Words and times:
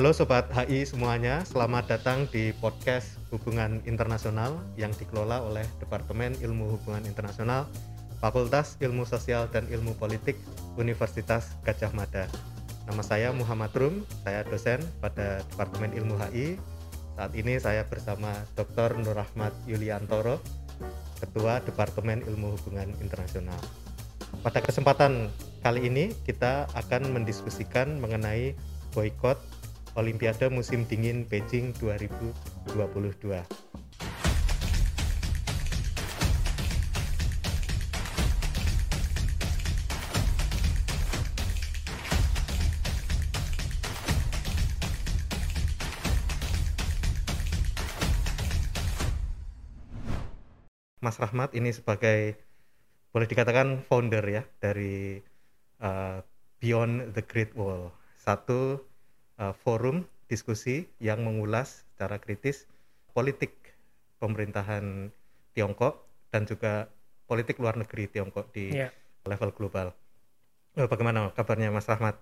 Halo 0.00 0.16
Sobat 0.16 0.48
HI 0.56 0.88
semuanya, 0.88 1.44
selamat 1.44 1.92
datang 1.92 2.24
di 2.32 2.56
podcast 2.56 3.20
Hubungan 3.28 3.84
Internasional 3.84 4.56
yang 4.72 4.96
dikelola 4.96 5.44
oleh 5.44 5.60
Departemen 5.76 6.32
Ilmu 6.40 6.72
Hubungan 6.72 7.04
Internasional 7.04 7.68
Fakultas 8.16 8.80
Ilmu 8.80 9.04
Sosial 9.04 9.52
dan 9.52 9.68
Ilmu 9.68 10.00
Politik 10.00 10.40
Universitas 10.80 11.52
Gajah 11.68 11.92
Mada. 11.92 12.32
Nama 12.88 13.02
saya 13.04 13.28
Muhammad 13.36 13.76
Rum, 13.76 14.08
saya 14.24 14.40
dosen 14.48 14.80
pada 15.04 15.44
Departemen 15.52 15.92
Ilmu 15.92 16.16
HI. 16.16 16.56
Saat 17.20 17.36
ini 17.36 17.60
saya 17.60 17.84
bersama 17.84 18.32
Dr. 18.56 18.96
Nur 19.04 19.12
Rahmat 19.12 19.52
Yuliantoro, 19.68 20.40
Ketua 21.20 21.60
Departemen 21.60 22.24
Ilmu 22.24 22.56
Hubungan 22.56 22.88
Internasional. 23.04 23.60
Pada 24.40 24.64
kesempatan 24.64 25.28
kali 25.60 25.92
ini 25.92 26.16
kita 26.24 26.72
akan 26.72 27.12
mendiskusikan 27.12 28.00
mengenai 28.00 28.56
boykot 28.96 29.59
Olimpiade 29.98 30.46
musim 30.46 30.86
dingin 30.86 31.26
Beijing 31.26 31.74
2022. 31.82 33.42
Mas 51.00 51.16
Rahmat 51.18 51.56
ini 51.58 51.74
sebagai 51.74 52.38
boleh 53.10 53.26
dikatakan 53.26 53.82
founder 53.82 54.22
ya 54.22 54.46
dari 54.62 55.18
uh, 55.82 56.22
Beyond 56.62 57.16
the 57.16 57.24
Great 57.26 57.56
Wall, 57.58 57.90
satu 58.14 58.89
uh, 59.40 59.56
forum 59.56 60.04
diskusi 60.28 60.86
yang 61.00 61.24
mengulas 61.24 61.88
secara 61.96 62.20
kritis 62.20 62.68
politik 63.16 63.56
pemerintahan 64.20 65.10
Tiongkok 65.56 66.06
dan 66.30 66.46
juga 66.46 66.86
politik 67.26 67.58
luar 67.58 67.74
negeri 67.80 68.06
Tiongkok 68.06 68.52
di 68.54 68.70
yeah. 68.70 68.92
level 69.26 69.50
global. 69.50 69.96
Oh, 70.78 70.86
bagaimana 70.86 71.34
kabarnya 71.34 71.74
Mas 71.74 71.88
Rahmat? 71.90 72.14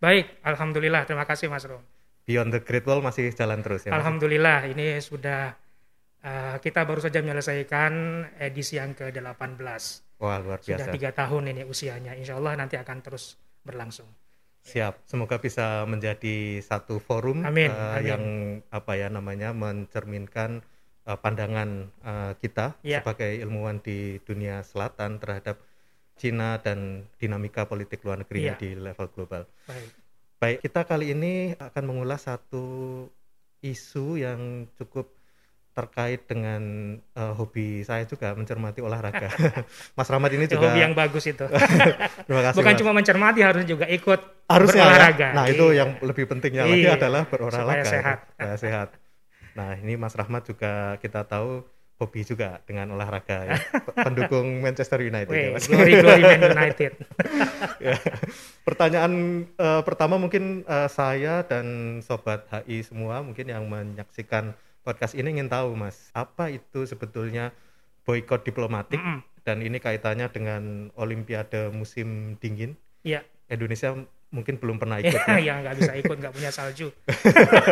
Baik, 0.00 0.40
alhamdulillah. 0.40 1.04
Terima 1.04 1.28
kasih 1.28 1.52
Mas 1.52 1.68
Rom. 1.68 1.84
Beyond 2.24 2.56
the 2.56 2.60
Great 2.64 2.88
Wall 2.88 3.04
masih 3.04 3.28
jalan 3.36 3.60
terus 3.60 3.84
ya. 3.84 3.92
Alhamdulillah, 3.92 4.64
ini 4.72 4.96
sudah 5.04 5.52
uh, 6.24 6.56
kita 6.56 6.88
baru 6.88 7.04
saja 7.04 7.20
menyelesaikan 7.20 7.92
edisi 8.40 8.80
yang 8.80 8.96
ke-18. 8.96 9.60
Wah, 10.24 10.40
luar 10.40 10.64
biasa. 10.64 10.80
Sudah 10.80 10.88
tiga 10.88 11.10
tahun 11.12 11.52
ini 11.52 11.62
usianya. 11.68 12.16
Insya 12.16 12.40
Allah 12.40 12.56
nanti 12.56 12.80
akan 12.80 12.98
terus 13.04 13.36
berlangsung. 13.60 14.08
Siap, 14.64 15.04
semoga 15.04 15.36
bisa 15.36 15.84
menjadi 15.84 16.64
satu 16.64 16.96
forum 16.96 17.44
amin, 17.44 17.68
uh, 17.68 18.00
amin. 18.00 18.04
yang 18.08 18.24
apa 18.72 18.96
ya 18.96 19.12
namanya 19.12 19.52
mencerminkan 19.52 20.64
uh, 21.04 21.20
pandangan 21.20 21.92
uh, 22.00 22.32
kita 22.40 22.72
ya. 22.80 23.04
sebagai 23.04 23.28
ilmuwan 23.44 23.84
di 23.84 24.24
dunia 24.24 24.64
selatan 24.64 25.20
terhadap 25.20 25.60
Cina 26.16 26.62
dan 26.64 27.04
dinamika 27.20 27.68
politik 27.68 28.00
luar 28.08 28.24
negeri 28.24 28.40
ya. 28.40 28.56
di 28.56 28.72
level 28.72 29.06
global. 29.12 29.44
Baik. 29.68 29.90
Baik, 30.40 30.58
kita 30.64 30.80
kali 30.88 31.12
ini 31.12 31.52
akan 31.60 31.84
mengulas 31.84 32.24
satu 32.24 33.04
isu 33.60 34.20
yang 34.20 34.68
cukup 34.80 35.12
terkait 35.74 36.22
dengan 36.30 36.62
uh, 37.18 37.34
hobi 37.34 37.82
saya 37.82 38.06
juga 38.06 38.30
mencermati 38.38 38.78
olahraga. 38.78 39.26
Mas 39.98 40.06
Rahmat 40.06 40.30
ini 40.30 40.46
juga 40.46 40.70
hobi 40.70 40.86
yang 40.86 40.94
bagus 40.94 41.26
itu. 41.26 41.42
Terima 42.30 42.42
kasih. 42.46 42.58
Bukan 42.62 42.72
mas. 42.72 42.80
cuma 42.80 42.92
mencermati 42.94 43.40
harus 43.42 43.66
juga 43.66 43.90
ikut 43.90 44.20
Harusnya 44.46 44.86
berolahraga. 44.86 45.28
Ya? 45.28 45.34
Nah, 45.34 45.44
itu 45.50 45.66
yang 45.74 45.90
iya. 45.98 46.04
lebih 46.06 46.24
pentingnya 46.30 46.64
lagi 46.70 46.86
iya. 46.86 46.94
adalah 46.94 47.22
berolahraga. 47.26 47.82
Supaya 47.82 47.84
sehat. 47.90 48.18
Supaya 48.38 48.56
sehat. 48.56 48.88
Nah, 49.58 49.70
ini 49.82 49.98
Mas 49.98 50.14
Rahmat 50.14 50.46
juga 50.46 50.94
kita 51.02 51.26
tahu 51.26 51.66
hobi 51.98 52.20
juga 52.26 52.62
dengan 52.66 52.94
olahraga 52.94 53.38
ya. 53.50 53.58
pendukung 54.06 54.62
Manchester 54.62 55.02
United 55.02 55.30
Wey, 55.30 55.54
ya, 55.54 55.58
glory 55.62 55.92
glory 56.02 56.22
Man 56.26 56.42
United 56.58 56.92
ya. 57.78 57.96
pertanyaan 58.66 59.12
uh, 59.56 59.82
pertama 59.86 60.18
mungkin 60.18 60.66
uh, 60.66 60.90
saya 60.90 61.46
dan 61.46 61.98
sobat 62.02 62.50
HI 62.50 62.82
semua 62.82 63.22
mungkin 63.22 63.46
yang 63.46 63.64
menyaksikan 63.70 64.58
podcast 64.84 65.16
ini 65.16 65.40
ingin 65.40 65.48
tahu 65.48 65.72
Mas, 65.74 66.12
apa 66.12 66.52
itu 66.52 66.84
sebetulnya 66.84 67.50
boykot 68.04 68.44
diplomatik 68.44 69.00
mm 69.00 69.08
-hmm. 69.08 69.20
dan 69.48 69.64
ini 69.64 69.80
kaitannya 69.80 70.28
dengan 70.28 70.92
Olimpiade 70.94 71.72
musim 71.72 72.36
dingin. 72.38 72.76
Iya. 73.00 73.24
Indonesia 73.48 73.96
mungkin 74.34 74.60
belum 74.60 74.76
pernah 74.76 75.00
ikut. 75.00 75.16
ya, 75.30 75.40
ya 75.40 75.54
nggak 75.64 75.76
bisa 75.80 75.92
ikut, 75.96 76.16
nggak 76.20 76.34
punya 76.34 76.50
salju. 76.52 76.92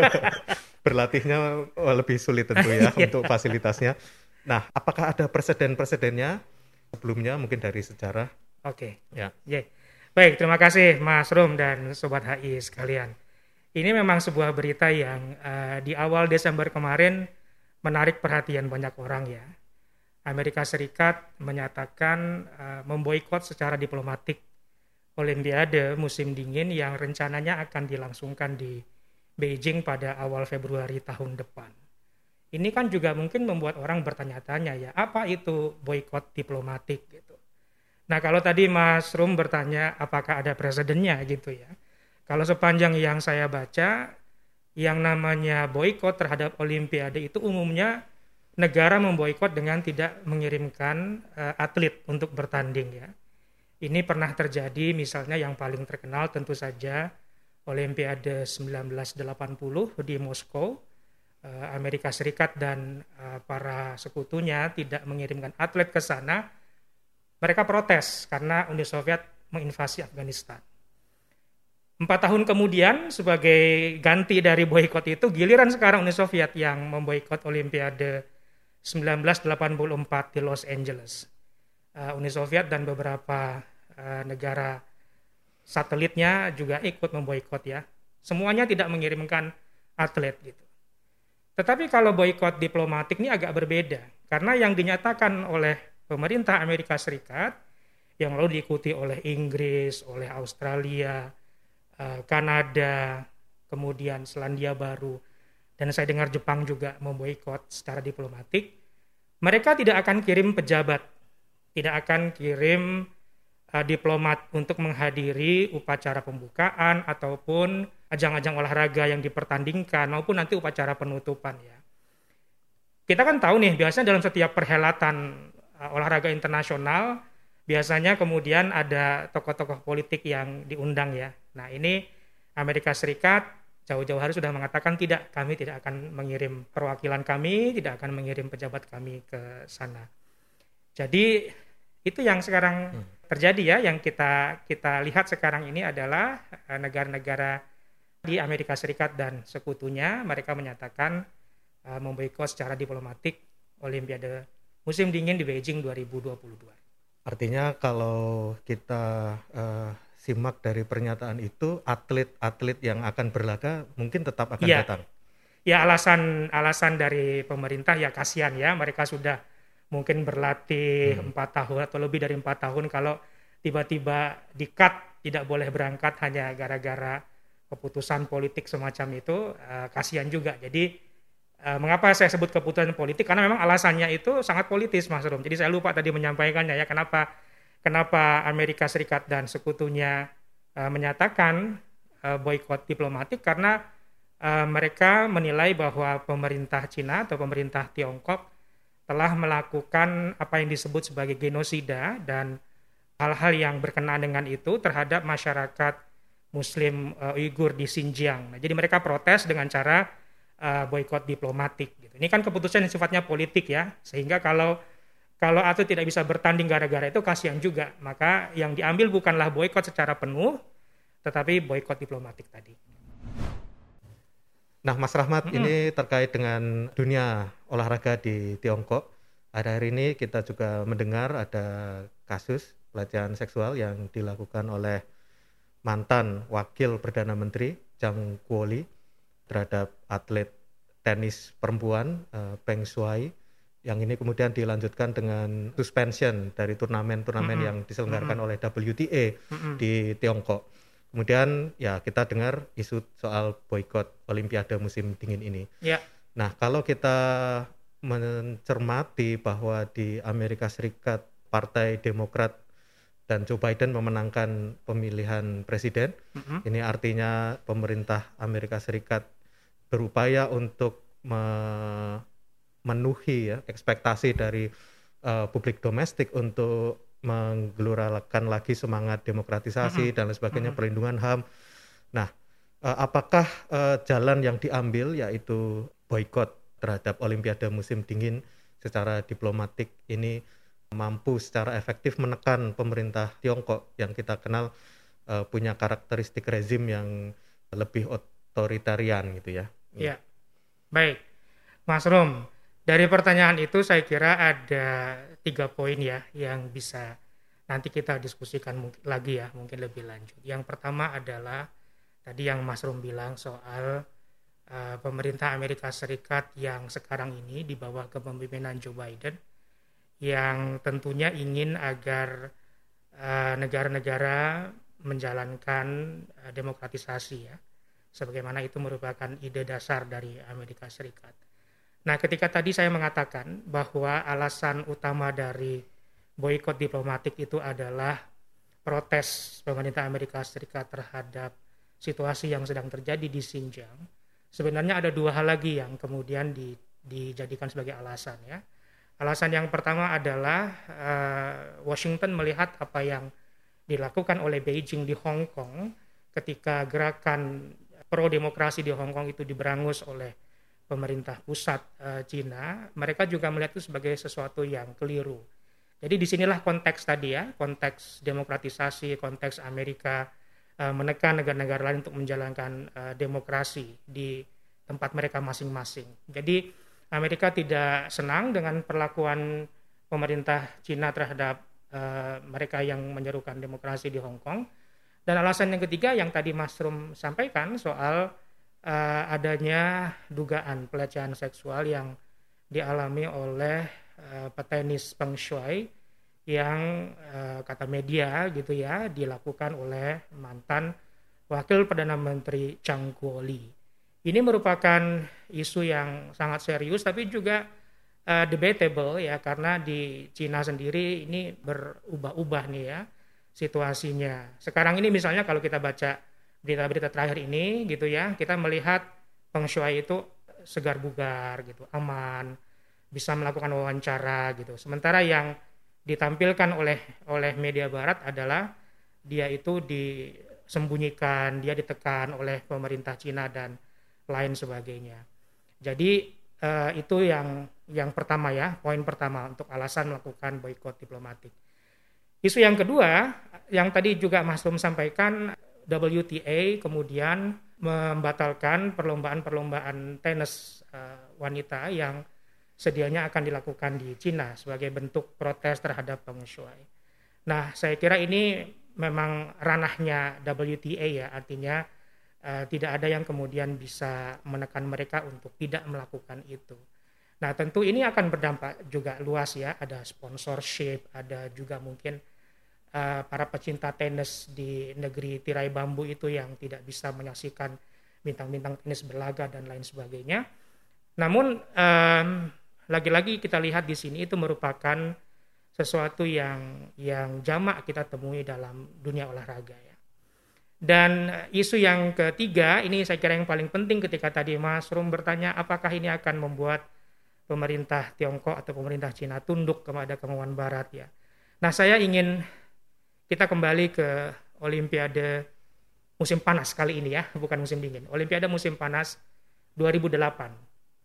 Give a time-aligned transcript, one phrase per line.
[0.87, 3.07] Berlatihnya oh, lebih sulit tentu ya iya.
[3.07, 3.95] untuk fasilitasnya.
[4.47, 6.43] Nah, apakah ada presiden-presidennya
[6.91, 8.31] sebelumnya mungkin dari sejarah?
[8.67, 9.03] Oke.
[9.11, 9.15] Okay.
[9.15, 9.31] Ya.
[9.47, 9.67] Yeah.
[10.13, 13.17] Baik, terima kasih Mas Rum dan Sobat HI sekalian.
[13.73, 17.25] Ini memang sebuah berita yang uh, di awal Desember kemarin
[17.81, 19.45] menarik perhatian banyak orang ya.
[20.29, 24.45] Amerika Serikat menyatakan uh, memboikot secara diplomatik
[25.13, 28.81] Olimpiade musim dingin yang rencananya akan dilangsungkan di
[29.37, 31.69] Beijing pada awal Februari tahun depan.
[32.53, 37.37] Ini kan juga mungkin membuat orang bertanya-tanya ya, apa itu boykot diplomatik gitu.
[38.09, 41.69] Nah, kalau tadi Mas Rum bertanya apakah ada presidennya gitu ya.
[42.33, 44.09] Kalau sepanjang yang saya baca,
[44.73, 48.09] yang namanya boykot terhadap Olimpiade itu umumnya
[48.57, 53.09] negara memboikot dengan tidak mengirimkan uh, atlet untuk bertanding ya.
[53.85, 57.13] Ini pernah terjadi misalnya yang paling terkenal tentu saja
[57.69, 60.81] Olimpiade 1980 di Moskow.
[61.45, 66.49] Uh, Amerika Serikat dan uh, para sekutunya tidak mengirimkan atlet ke sana.
[67.45, 69.21] Mereka protes karena Uni Soviet
[69.53, 70.72] menginvasi Afghanistan.
[72.01, 78.27] Empat tahun kemudian sebagai ganti dari boykot itu giliran sekarang Uni Soviet yang memboikot Olimpiade
[78.83, 81.29] 1984 di Los Angeles.
[81.93, 83.61] Uh, Uni Soviet dan beberapa
[83.95, 84.81] uh, negara
[85.63, 87.87] satelitnya juga ikut memboikot ya.
[88.23, 89.55] Semuanya tidak mengirimkan
[89.95, 90.65] atlet gitu.
[91.53, 94.01] Tetapi kalau boykot diplomatik ini agak berbeda
[94.33, 95.77] karena yang dinyatakan oleh
[96.09, 97.53] pemerintah Amerika Serikat
[98.17, 101.29] yang lalu diikuti oleh Inggris, oleh Australia,
[102.03, 103.23] Eh, Kanada,
[103.71, 105.23] kemudian Selandia Baru,
[105.79, 108.75] dan saya dengar Jepang juga memboikot secara diplomatik,
[109.39, 111.03] mereka tidak akan kirim pejabat,
[111.75, 113.07] tidak akan kirim
[113.75, 121.59] uh, diplomat untuk menghadiri upacara pembukaan ataupun ajang-ajang olahraga yang dipertandingkan maupun nanti upacara penutupan
[121.59, 121.79] ya.
[123.03, 125.51] Kita kan tahu nih biasanya dalam setiap perhelatan
[125.81, 127.32] uh, olahraga internasional
[127.67, 131.31] biasanya kemudian ada tokoh-tokoh politik yang diundang ya.
[131.55, 132.05] Nah ini
[132.59, 133.47] Amerika Serikat
[133.83, 138.87] jauh-jauh hari sudah mengatakan tidak, kami tidak akan mengirim perwakilan kami, tidak akan mengirim pejabat
[138.87, 140.07] kami ke sana.
[140.95, 141.51] Jadi
[142.03, 143.27] itu yang sekarang hmm.
[143.27, 146.39] terjadi ya, yang kita kita lihat sekarang ini adalah
[146.71, 147.63] eh, negara-negara
[148.23, 151.27] di Amerika Serikat dan sekutunya mereka menyatakan
[151.91, 153.43] uh, memboikot secara diplomatik
[153.83, 154.47] Olimpiade
[154.87, 156.82] musim dingin di Beijing 2022.
[157.23, 164.67] Artinya kalau kita uh, simak dari pernyataan itu atlet-atlet yang akan berlaga mungkin tetap akan
[164.67, 164.83] ya.
[164.83, 165.03] datang.
[165.63, 169.39] Ya alasan alasan dari pemerintah ya kasihan ya mereka sudah
[169.95, 171.31] mungkin berlatih hmm.
[171.31, 171.59] empat hmm.
[171.63, 173.19] tahun atau lebih dari empat tahun kalau
[173.63, 177.23] tiba-tiba di-cut tidak boleh berangkat hanya gara-gara
[177.71, 180.59] keputusan politik semacam itu uh, kasihan juga.
[180.59, 181.12] Jadi
[181.63, 185.41] uh, mengapa saya sebut keputusan politik karena memang alasannya itu sangat politis Mas Rum.
[185.41, 187.33] Jadi saya lupa tadi menyampaikannya ya kenapa
[187.81, 190.29] kenapa Amerika Serikat dan sekutunya
[190.77, 191.79] uh, menyatakan
[192.27, 193.83] uh, boykot diplomatik karena
[194.43, 198.51] uh, mereka menilai bahwa pemerintah Cina atau pemerintah Tiongkok
[199.07, 202.63] telah melakukan apa yang disebut sebagai genosida dan
[203.19, 205.95] hal-hal yang berkenaan dengan itu terhadap masyarakat
[206.53, 208.57] Muslim uh, Uighur di Xinjiang.
[208.57, 210.22] Nah, jadi mereka protes dengan cara
[210.63, 211.99] uh, boykot diplomatik.
[211.99, 212.15] Gitu.
[212.15, 214.79] Ini kan keputusan yang sifatnya politik ya, sehingga kalau
[215.43, 217.91] kalau atlet tidak bisa bertanding gara-gara itu kasihan juga.
[217.99, 220.55] Maka yang diambil bukanlah boykot secara penuh,
[221.27, 222.79] tetapi boykot diplomatik tadi.
[224.83, 225.59] Nah, Mas Rahmat, -hmm.
[225.59, 229.11] ini terkait dengan dunia olahraga di Tiongkok.
[229.55, 231.67] Akhir-akhir ini kita juga mendengar ada
[232.25, 235.05] kasus pelecehan seksual yang dilakukan oleh
[235.83, 238.87] mantan wakil perdana menteri Jang Kuoli
[239.53, 240.49] terhadap atlet
[241.05, 243.29] tenis perempuan uh, Peng Shuai
[243.83, 247.69] yang ini kemudian dilanjutkan dengan suspension dari turnamen-turnamen mm -hmm.
[247.69, 248.55] yang diselenggarakan mm -hmm.
[248.55, 249.75] oleh WTA mm -hmm.
[249.77, 250.71] di Tiongkok.
[251.13, 255.69] Kemudian ya kita dengar isu soal boykot Olimpiade musim dingin ini.
[255.83, 256.01] Yeah.
[256.39, 257.19] Nah kalau kita
[258.07, 262.63] mencermati bahwa di Amerika Serikat Partai Demokrat
[263.27, 266.17] dan Joe Biden memenangkan pemilihan presiden.
[266.35, 266.59] Mm-hmm.
[266.69, 267.31] Ini artinya
[267.63, 269.25] pemerintah Amerika Serikat
[269.93, 272.17] berupaya untuk memenuhi
[273.53, 274.73] ya ekspektasi dari
[275.29, 280.17] uh, publik domestik untuk menggelurakan lagi semangat demokratisasi mm-hmm.
[280.17, 280.79] dan lain sebagainya, mm-hmm.
[280.81, 281.45] perlindungan HAM.
[282.17, 282.33] Nah,
[282.83, 286.51] uh, apakah uh, jalan yang diambil yaitu boykot
[286.83, 288.43] terhadap Olimpiade musim dingin
[288.83, 290.43] secara diplomatik ini
[290.91, 294.75] mampu secara efektif menekan pemerintah Tiongkok yang kita kenal
[295.31, 297.31] uh, punya karakteristik rezim yang
[297.71, 299.71] lebih otoritarian gitu ya.
[299.97, 300.17] Iya.
[300.93, 301.19] Baik.
[301.89, 302.47] Mas Rom,
[302.85, 307.19] dari pertanyaan itu saya kira ada tiga poin ya yang bisa
[307.67, 310.39] nanti kita diskusikan lagi ya mungkin lebih lanjut.
[310.45, 311.67] Yang pertama adalah
[312.23, 314.05] tadi yang Mas Rom bilang soal
[314.71, 319.35] uh, pemerintah Amerika Serikat yang sekarang ini di bawah kepemimpinan Joe Biden
[320.23, 322.55] yang tentunya ingin agar
[323.11, 325.87] eh, negara-negara uh, menjalankan
[326.47, 327.59] uh, demokratisasi ya
[328.13, 331.33] sebagaimana itu merupakan ide dasar dari Amerika Serikat.
[332.05, 335.81] Nah, ketika tadi saya mengatakan bahwa alasan utama dari
[336.37, 338.21] boykot diplomatik itu adalah
[338.85, 341.57] protes pemerintah Amerika Serikat terhadap
[342.03, 343.99] situasi yang sedang terjadi di Xinjiang,
[344.51, 348.59] sebenarnya ada dua hal lagi yang kemudian di, dijadikan sebagai alasan ya.
[349.23, 353.31] Alasan yang pertama adalah uh, Washington melihat apa yang
[353.87, 355.95] dilakukan oleh Beijing di Hong Kong
[356.35, 357.71] ketika gerakan
[358.13, 360.37] pro demokrasi di Hong Kong itu diberangus oleh
[360.85, 365.41] pemerintah pusat uh, Cina, mereka juga melihat itu sebagai sesuatu yang keliru.
[365.97, 370.29] Jadi di sinilah konteks tadi ya, konteks demokratisasi, konteks Amerika
[370.77, 374.45] uh, menekan negara-negara lain untuk menjalankan uh, demokrasi di
[374.85, 376.05] tempat mereka masing-masing.
[376.29, 376.69] Jadi
[377.17, 379.65] Amerika tidak senang dengan perlakuan
[380.13, 381.65] pemerintah Cina terhadap
[381.97, 384.69] uh, mereka yang menyerukan demokrasi di Hong Kong.
[385.23, 388.27] Dan alasan yang ketiga yang tadi Mas Rum sampaikan soal
[388.83, 392.19] uh, adanya dugaan pelecehan seksual yang
[392.67, 393.87] dialami oleh
[394.19, 395.87] uh, petenis Peng Shuai
[396.43, 400.91] yang uh, kata media gitu ya dilakukan oleh mantan
[401.47, 403.63] wakil perdana menteri Chang Kuo-li.
[404.23, 405.23] Ini merupakan
[405.55, 407.63] isu yang sangat serius tapi juga
[408.27, 413.01] uh, debatable ya karena di Cina sendiri ini berubah-ubah nih ya
[413.53, 414.57] situasinya.
[414.57, 416.19] Sekarang ini misalnya kalau kita baca
[416.65, 419.05] berita-berita terakhir ini gitu ya, kita melihat
[419.53, 420.25] Peng Shuai itu
[420.65, 422.57] segar bugar gitu, aman,
[423.13, 424.79] bisa melakukan wawancara gitu.
[424.81, 425.53] Sementara yang
[426.03, 426.99] ditampilkan oleh
[427.31, 428.75] oleh media barat adalah
[429.23, 433.79] dia itu disembunyikan, dia ditekan oleh pemerintah Cina dan
[434.27, 435.19] lain sebagainya.
[435.83, 436.31] Jadi
[436.63, 441.62] uh, itu yang yang pertama ya, poin pertama untuk alasan melakukan boykot diplomatik.
[442.43, 443.31] Isu yang kedua,
[443.71, 445.55] yang tadi juga Mas Rum sampaikan,
[445.87, 452.23] WTA kemudian membatalkan perlombaan-perlombaan tenis uh, wanita yang
[452.75, 456.83] sedianya akan dilakukan di Cina sebagai bentuk protes terhadap Peng Shuai.
[457.47, 458.63] Nah, saya kira ini
[458.99, 461.83] memang ranahnya WTA ya, artinya
[462.43, 466.75] uh, tidak ada yang kemudian bisa menekan mereka untuk tidak melakukan itu.
[467.43, 472.23] Nah, tentu ini akan berdampak juga luas ya, ada sponsorship, ada juga mungkin
[472.93, 477.75] uh, para pecinta tenis di negeri tirai bambu itu yang tidak bisa menyaksikan
[478.23, 480.47] bintang-bintang tenis berlaga dan lain sebagainya.
[481.19, 482.29] Namun um,
[482.89, 485.13] lagi-lagi kita lihat di sini itu merupakan
[485.73, 489.97] sesuatu yang yang jamak kita temui dalam dunia olahraga ya.
[490.83, 495.55] Dan isu yang ketiga ini saya kira yang paling penting ketika tadi Mas Rum bertanya
[495.55, 496.83] apakah ini akan membuat
[497.47, 501.07] pemerintah Tiongkok atau pemerintah Cina tunduk kepada kemauan Barat ya.
[501.63, 502.43] Nah saya ingin
[503.33, 504.09] kita kembali ke
[504.61, 505.49] Olimpiade
[506.21, 508.05] musim panas kali ini ya, bukan musim dingin.
[508.13, 509.17] Olimpiade musim panas
[509.73, 510.53] 2008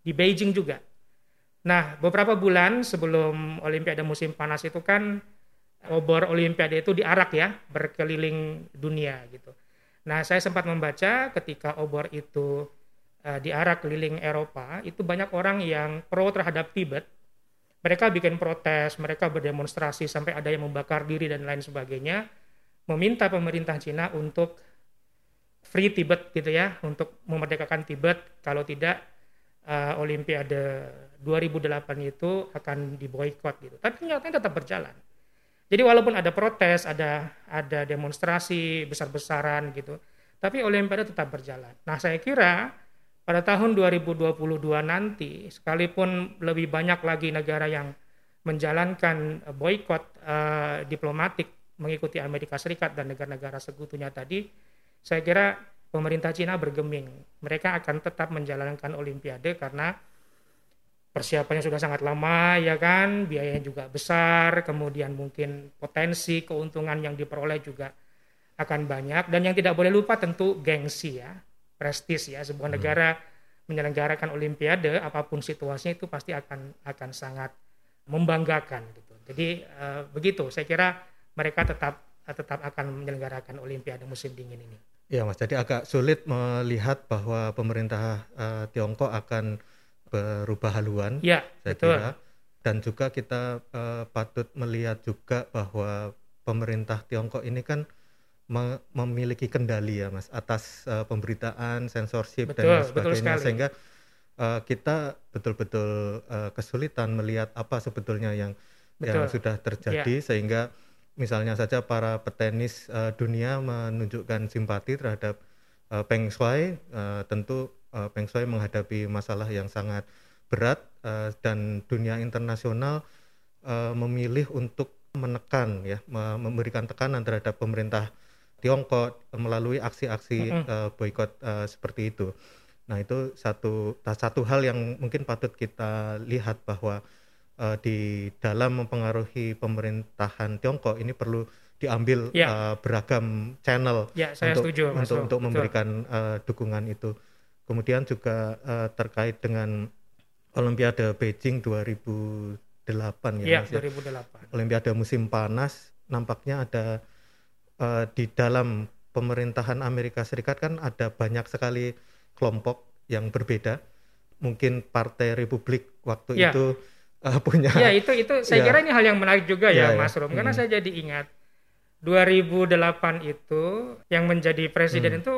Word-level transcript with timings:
di 0.03 0.11
Beijing 0.11 0.51
juga. 0.51 0.83
Nah 1.63 1.95
beberapa 2.03 2.35
bulan 2.35 2.83
sebelum 2.83 3.63
Olimpiade 3.63 4.03
musim 4.03 4.35
panas 4.35 4.67
itu 4.67 4.83
kan 4.83 5.23
obor 5.87 6.27
Olimpiade 6.27 6.83
itu 6.83 6.91
diarak 6.91 7.31
ya 7.31 7.55
berkeliling 7.71 8.67
dunia 8.75 9.23
gitu. 9.31 9.55
Nah 10.03 10.19
saya 10.27 10.43
sempat 10.43 10.67
membaca 10.67 11.31
ketika 11.31 11.79
obor 11.79 12.11
itu 12.11 12.67
uh, 13.23 13.39
di 13.39 13.55
arah 13.55 13.79
keliling 13.79 14.19
Eropa 14.19 14.83
itu 14.83 14.99
banyak 14.99 15.31
orang 15.31 15.63
yang 15.63 16.03
pro 16.11 16.27
terhadap 16.35 16.75
Tibet. 16.75 17.07
Mereka 17.81 18.09
bikin 18.09 18.41
protes, 18.41 18.97
mereka 18.97 19.29
berdemonstrasi 19.29 20.09
sampai 20.09 20.33
ada 20.33 20.49
yang 20.49 20.65
membakar 20.65 21.05
diri 21.05 21.29
dan 21.29 21.45
lain 21.45 21.61
sebagainya, 21.61 22.25
meminta 22.89 23.29
pemerintah 23.29 23.77
Cina 23.77 24.09
untuk 24.17 24.57
free 25.61 25.93
Tibet 25.93 26.33
gitu 26.33 26.49
ya, 26.49 26.81
untuk 26.81 27.21
memerdekakan 27.29 27.85
Tibet. 27.85 28.41
Kalau 28.41 28.65
tidak 28.65 29.03
uh, 29.67 30.01
Olimpiade 30.01 30.89
2008 31.21 31.83
itu 32.01 32.49
akan 32.53 32.97
diboykot 32.97 33.55
gitu. 33.61 33.75
Tapi 33.77 33.93
ternyata 33.99 34.41
tetap 34.41 34.53
berjalan. 34.53 34.95
Jadi 35.67 35.81
walaupun 35.83 36.15
ada 36.15 36.31
protes, 36.31 36.87
ada 36.87 37.27
ada 37.51 37.83
demonstrasi 37.83 38.87
besar-besaran 38.87 39.75
gitu, 39.75 39.99
tapi 40.39 40.63
Olimpiade 40.63 41.11
tetap 41.11 41.27
berjalan. 41.27 41.75
Nah 41.83 41.99
saya 41.99 42.15
kira 42.23 42.71
pada 43.27 43.43
tahun 43.43 43.75
2022 43.75 44.39
nanti, 44.87 45.51
sekalipun 45.51 46.39
lebih 46.39 46.71
banyak 46.71 47.03
lagi 47.03 47.27
negara 47.35 47.67
yang 47.67 47.91
menjalankan 48.47 49.43
boykot 49.51 50.03
uh, 50.23 50.87
diplomatik 50.87 51.75
mengikuti 51.75 52.23
Amerika 52.23 52.55
Serikat 52.55 52.95
dan 52.95 53.11
negara-negara 53.11 53.59
sekutunya 53.59 54.07
tadi, 54.15 54.47
saya 55.03 55.19
kira 55.19 55.59
pemerintah 55.91 56.31
Cina 56.31 56.55
bergeming. 56.55 57.11
Mereka 57.43 57.75
akan 57.83 57.99
tetap 57.99 58.31
menjalankan 58.31 58.95
Olimpiade 58.95 59.59
karena 59.59 59.91
persiapannya 61.11 61.67
sudah 61.67 61.83
sangat 61.83 62.07
lama, 62.07 62.55
ya 62.63 62.79
kan, 62.79 63.27
biayanya 63.27 63.59
juga 63.59 63.91
besar, 63.91 64.63
kemudian 64.63 65.11
mungkin 65.11 65.75
potensi 65.75 66.47
keuntungan 66.47 66.95
yang 67.03 67.19
diperoleh 67.19 67.59
juga 67.59 67.91
akan 68.55 68.87
banyak, 68.87 69.27
dan 69.27 69.41
yang 69.43 69.51
tidak 69.51 69.75
boleh 69.75 69.91
lupa 69.91 70.15
tentu 70.15 70.63
gengsi 70.63 71.19
ya 71.19 71.35
prestis 71.77 72.33
ya 72.33 72.41
sebuah 72.41 72.73
hmm. 72.73 72.75
negara 72.81 73.09
menyelenggarakan 73.69 74.33
olimpiade 74.33 74.97
apa 74.97 75.27
pun 75.27 75.39
situasinya 75.43 75.95
itu 75.95 76.09
pasti 76.09 76.33
akan 76.33 76.73
akan 76.87 77.09
sangat 77.13 77.53
membanggakan 78.07 78.83
gitu. 78.95 79.13
Jadi 79.27 79.47
uh, 79.77 80.07
begitu 80.09 80.47
saya 80.49 80.63
kira 80.65 80.97
mereka 81.37 81.67
tetap 81.67 82.01
tetap 82.27 82.59
akan 82.59 83.03
menyelenggarakan 83.03 83.61
olimpiade 83.63 84.03
musim 84.03 84.35
dingin 84.35 84.59
ini. 84.59 84.77
Ya 85.07 85.23
Mas, 85.23 85.39
jadi 85.39 85.63
agak 85.63 85.87
sulit 85.87 86.27
melihat 86.27 87.07
bahwa 87.07 87.55
pemerintah 87.55 88.27
uh, 88.35 88.67
Tiongkok 88.75 89.07
akan 89.07 89.55
berubah 90.11 90.75
haluan. 90.75 91.23
Ya, 91.23 91.47
saya 91.63 91.75
betul. 91.75 91.95
kira. 91.95 92.09
Dan 92.59 92.75
juga 92.83 93.05
kita 93.07 93.63
uh, 93.71 94.03
patut 94.11 94.51
melihat 94.59 94.99
juga 95.07 95.47
bahwa 95.55 96.11
pemerintah 96.43 97.07
Tiongkok 97.07 97.47
ini 97.47 97.63
kan 97.63 97.87
memiliki 98.95 99.51
kendali 99.51 99.99
ya 99.99 100.07
mas 100.07 100.31
atas 100.31 100.87
uh, 100.87 101.03
pemberitaan 101.03 101.91
sensorship 101.91 102.55
betul, 102.55 102.63
dan 102.63 102.87
sebagainya 102.87 103.35
sehingga 103.43 103.67
uh, 104.39 104.63
kita 104.63 105.19
betul-betul 105.35 106.23
uh, 106.31 106.49
kesulitan 106.55 107.11
melihat 107.19 107.51
apa 107.59 107.83
sebetulnya 107.83 108.31
yang 108.31 108.55
betul. 108.95 109.07
yang 109.11 109.21
sudah 109.27 109.55
terjadi 109.59 110.15
ya. 110.19 110.23
sehingga 110.23 110.61
misalnya 111.19 111.59
saja 111.59 111.83
para 111.83 112.23
petenis 112.23 112.87
uh, 112.87 113.11
dunia 113.19 113.59
menunjukkan 113.59 114.47
simpati 114.47 114.95
terhadap 114.95 115.43
uh, 115.91 116.07
Peng 116.07 116.31
Shuai 116.31 116.79
uh, 116.95 117.27
tentu 117.27 117.75
uh, 117.91 118.07
Peng 118.15 118.31
Shuai 118.31 118.47
menghadapi 118.47 119.11
masalah 119.11 119.51
yang 119.51 119.67
sangat 119.67 120.07
berat 120.47 120.79
uh, 121.03 121.35
dan 121.43 121.83
dunia 121.91 122.15
internasional 122.23 123.03
uh, 123.67 123.91
memilih 123.91 124.47
untuk 124.55 124.95
menekan 125.17 125.81
ya 125.81 125.97
memberikan 126.37 126.85
tekanan 126.85 127.25
terhadap 127.25 127.57
pemerintah 127.57 128.13
Tiongkok 128.57 129.21
melalui 129.37 129.77
aksi-aksi 129.77 130.39
mm 130.49 130.53
-hmm. 130.53 130.63
uh, 130.65 130.89
boykot 130.97 131.31
uh, 131.45 131.65
seperti 131.69 132.09
itu. 132.09 132.33
Nah 132.87 132.97
itu 133.03 133.35
satu 133.37 133.99
satu 134.01 134.41
hal 134.47 134.65
yang 134.65 134.97
mungkin 134.97 135.27
patut 135.27 135.53
kita 135.53 136.17
lihat 136.23 136.63
bahwa 136.63 137.03
uh, 137.61 137.75
di 137.77 138.29
dalam 138.39 138.81
mempengaruhi 138.81 139.53
pemerintahan 139.59 140.57
Tiongkok 140.57 140.97
ini 140.97 141.11
perlu 141.11 141.45
diambil 141.77 142.33
ya. 142.33 142.47
uh, 142.49 142.75
beragam 142.81 143.53
channel 143.61 144.09
ya, 144.17 144.33
saya 144.33 144.57
untuk 144.57 144.73
setuju, 144.73 144.97
untuk 144.97 145.17
untuk 145.29 145.39
memberikan 145.45 145.87
uh, 146.09 146.37
dukungan 146.41 146.89
itu. 146.89 147.13
Kemudian 147.67 148.07
juga 148.07 148.57
uh, 148.63 148.87
terkait 148.95 149.43
dengan 149.43 149.91
Olimpiade 150.57 151.13
Beijing 151.13 151.61
2008 151.61 152.57
ya, 153.45 153.61
ya 153.61 153.77
2008. 153.77 154.09
Ya. 154.09 154.21
Olimpiade 154.55 154.89
musim 154.97 155.29
panas 155.29 155.93
nampaknya 156.09 156.65
ada 156.65 157.05
uh, 157.81 158.05
di 158.11 158.29
dalam 158.31 158.85
pemerintahan 159.13 159.81
Amerika 159.81 160.21
Serikat 160.21 160.61
kan 160.61 160.77
ada 160.77 161.09
banyak 161.09 161.45
sekali 161.49 161.97
kelompok 162.37 162.85
yang 163.09 163.33
berbeda. 163.33 163.81
Mungkin 164.37 164.85
Partai 164.85 165.33
Republik 165.33 165.97
waktu 166.05 166.37
ya. 166.37 166.53
itu 166.53 166.77
uh, 167.25 167.39
punya. 167.41 167.73
Ya 167.73 167.89
itu 167.89 168.13
itu 168.13 168.45
saya 168.45 168.61
ya. 168.61 168.65
kira 168.69 168.77
ini 168.85 168.91
hal 168.93 169.01
yang 169.01 169.17
menarik 169.17 169.49
juga 169.49 169.73
ya, 169.73 169.93
ya 169.93 169.97
Mas 169.97 170.13
Rom 170.13 170.29
karena 170.29 170.53
hmm. 170.53 170.57
saya 170.61 170.67
jadi 170.77 170.91
ingat 170.93 171.25
2008 172.05 172.77
itu 173.25 173.63
yang 174.13 174.29
menjadi 174.29 174.69
presiden 174.69 175.17
hmm. 175.17 175.21
itu 175.25 175.33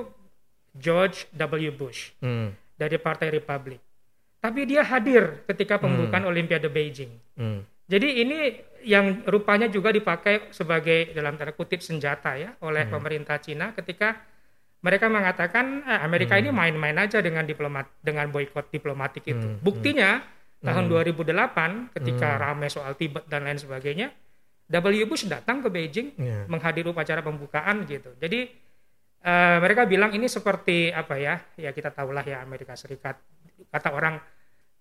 George 0.75 1.31
W. 1.35 1.71
Bush 1.71 2.11
hmm. 2.19 2.51
dari 2.75 2.99
Partai 2.99 3.31
Republik. 3.31 3.79
Tapi 4.39 4.63
dia 4.67 4.83
hadir 4.83 5.43
ketika 5.47 5.79
pembukaan 5.79 6.23
hmm. 6.23 6.31
Olimpiade 6.31 6.67
Beijing. 6.71 7.11
Hmm. 7.35 7.63
Jadi 7.89 8.21
ini 8.21 8.37
yang 8.85 9.25
rupanya 9.25 9.65
juga 9.67 9.89
dipakai 9.89 10.53
sebagai 10.53 11.11
dalam 11.11 11.35
tanda 11.35 11.51
kutip 11.51 11.81
senjata 11.81 12.37
ya 12.37 12.53
oleh 12.61 12.85
hmm. 12.85 12.93
pemerintah 12.93 13.41
Cina 13.41 13.73
ketika 13.73 14.15
mereka 14.79 15.11
mengatakan 15.11 15.83
eh, 15.83 15.99
Amerika 16.05 16.37
hmm. 16.37 16.41
ini 16.45 16.49
main-main 16.53 16.97
aja 17.01 17.19
dengan 17.19 17.43
diplomat 17.43 17.89
dengan 17.99 18.29
boykot 18.29 18.71
diplomatik 18.71 19.25
itu. 19.27 19.41
Hmm. 19.41 19.59
Buktinya 19.59 20.21
hmm. 20.21 20.69
tahun 20.69 20.85
2008 21.17 21.97
ketika 21.99 22.29
hmm. 22.37 22.39
ramai 22.39 22.69
soal 22.71 22.93
Tibet 22.95 23.25
dan 23.27 23.43
lain 23.43 23.59
sebagainya, 23.59 24.13
W 24.69 25.03
Bush 25.09 25.25
datang 25.25 25.65
ke 25.65 25.67
Beijing 25.73 26.13
yeah. 26.15 26.45
menghadiri 26.45 26.93
upacara 26.93 27.25
pembukaan 27.25 27.89
gitu. 27.89 28.13
Jadi 28.21 28.47
uh, 29.25 29.57
mereka 29.59 29.89
bilang 29.89 30.13
ini 30.13 30.29
seperti 30.29 30.93
apa 30.93 31.17
ya? 31.17 31.41
Ya 31.57 31.73
kita 31.73 31.89
tahulah 31.89 32.21
ya 32.21 32.45
Amerika 32.45 32.77
Serikat 32.77 33.17
kata 33.73 33.91
orang 33.91 34.21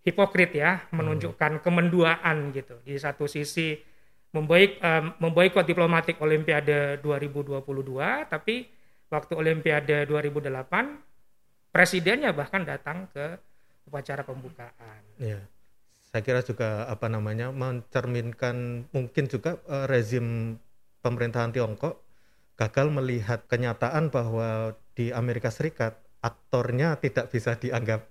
hipokrit 0.09 0.57
ya, 0.57 0.89
menunjukkan 0.91 1.61
hmm. 1.61 1.63
kemenduaan 1.63 2.57
gitu. 2.57 2.81
Di 2.81 2.97
satu 2.97 3.29
sisi 3.29 3.77
memboik 4.33 4.81
um, 4.81 5.05
memboikot 5.21 5.65
diplomatik 5.69 6.17
Olimpiade 6.25 7.01
2022, 7.05 7.61
tapi 8.33 8.69
waktu 9.13 9.33
Olimpiade 9.37 10.09
2008 10.09 11.73
presidennya 11.73 12.33
bahkan 12.33 12.65
datang 12.65 13.09
ke 13.13 13.37
upacara 13.89 14.25
pembukaan. 14.25 15.01
Ya. 15.21 15.41
Saya 16.09 16.25
kira 16.25 16.41
juga 16.41 16.89
apa 16.89 17.13
namanya 17.13 17.53
mencerminkan 17.53 18.89
mungkin 18.97 19.29
juga 19.29 19.61
uh, 19.69 19.85
rezim 19.85 20.57
pemerintahan 21.05 21.53
Tiongkok 21.53 22.01
gagal 22.57 22.89
melihat 22.91 23.45
kenyataan 23.47 24.09
bahwa 24.09 24.75
di 24.97 25.13
Amerika 25.15 25.53
Serikat 25.53 26.01
aktornya 26.25 26.99
tidak 26.99 27.31
bisa 27.31 27.55
dianggap 27.55 28.09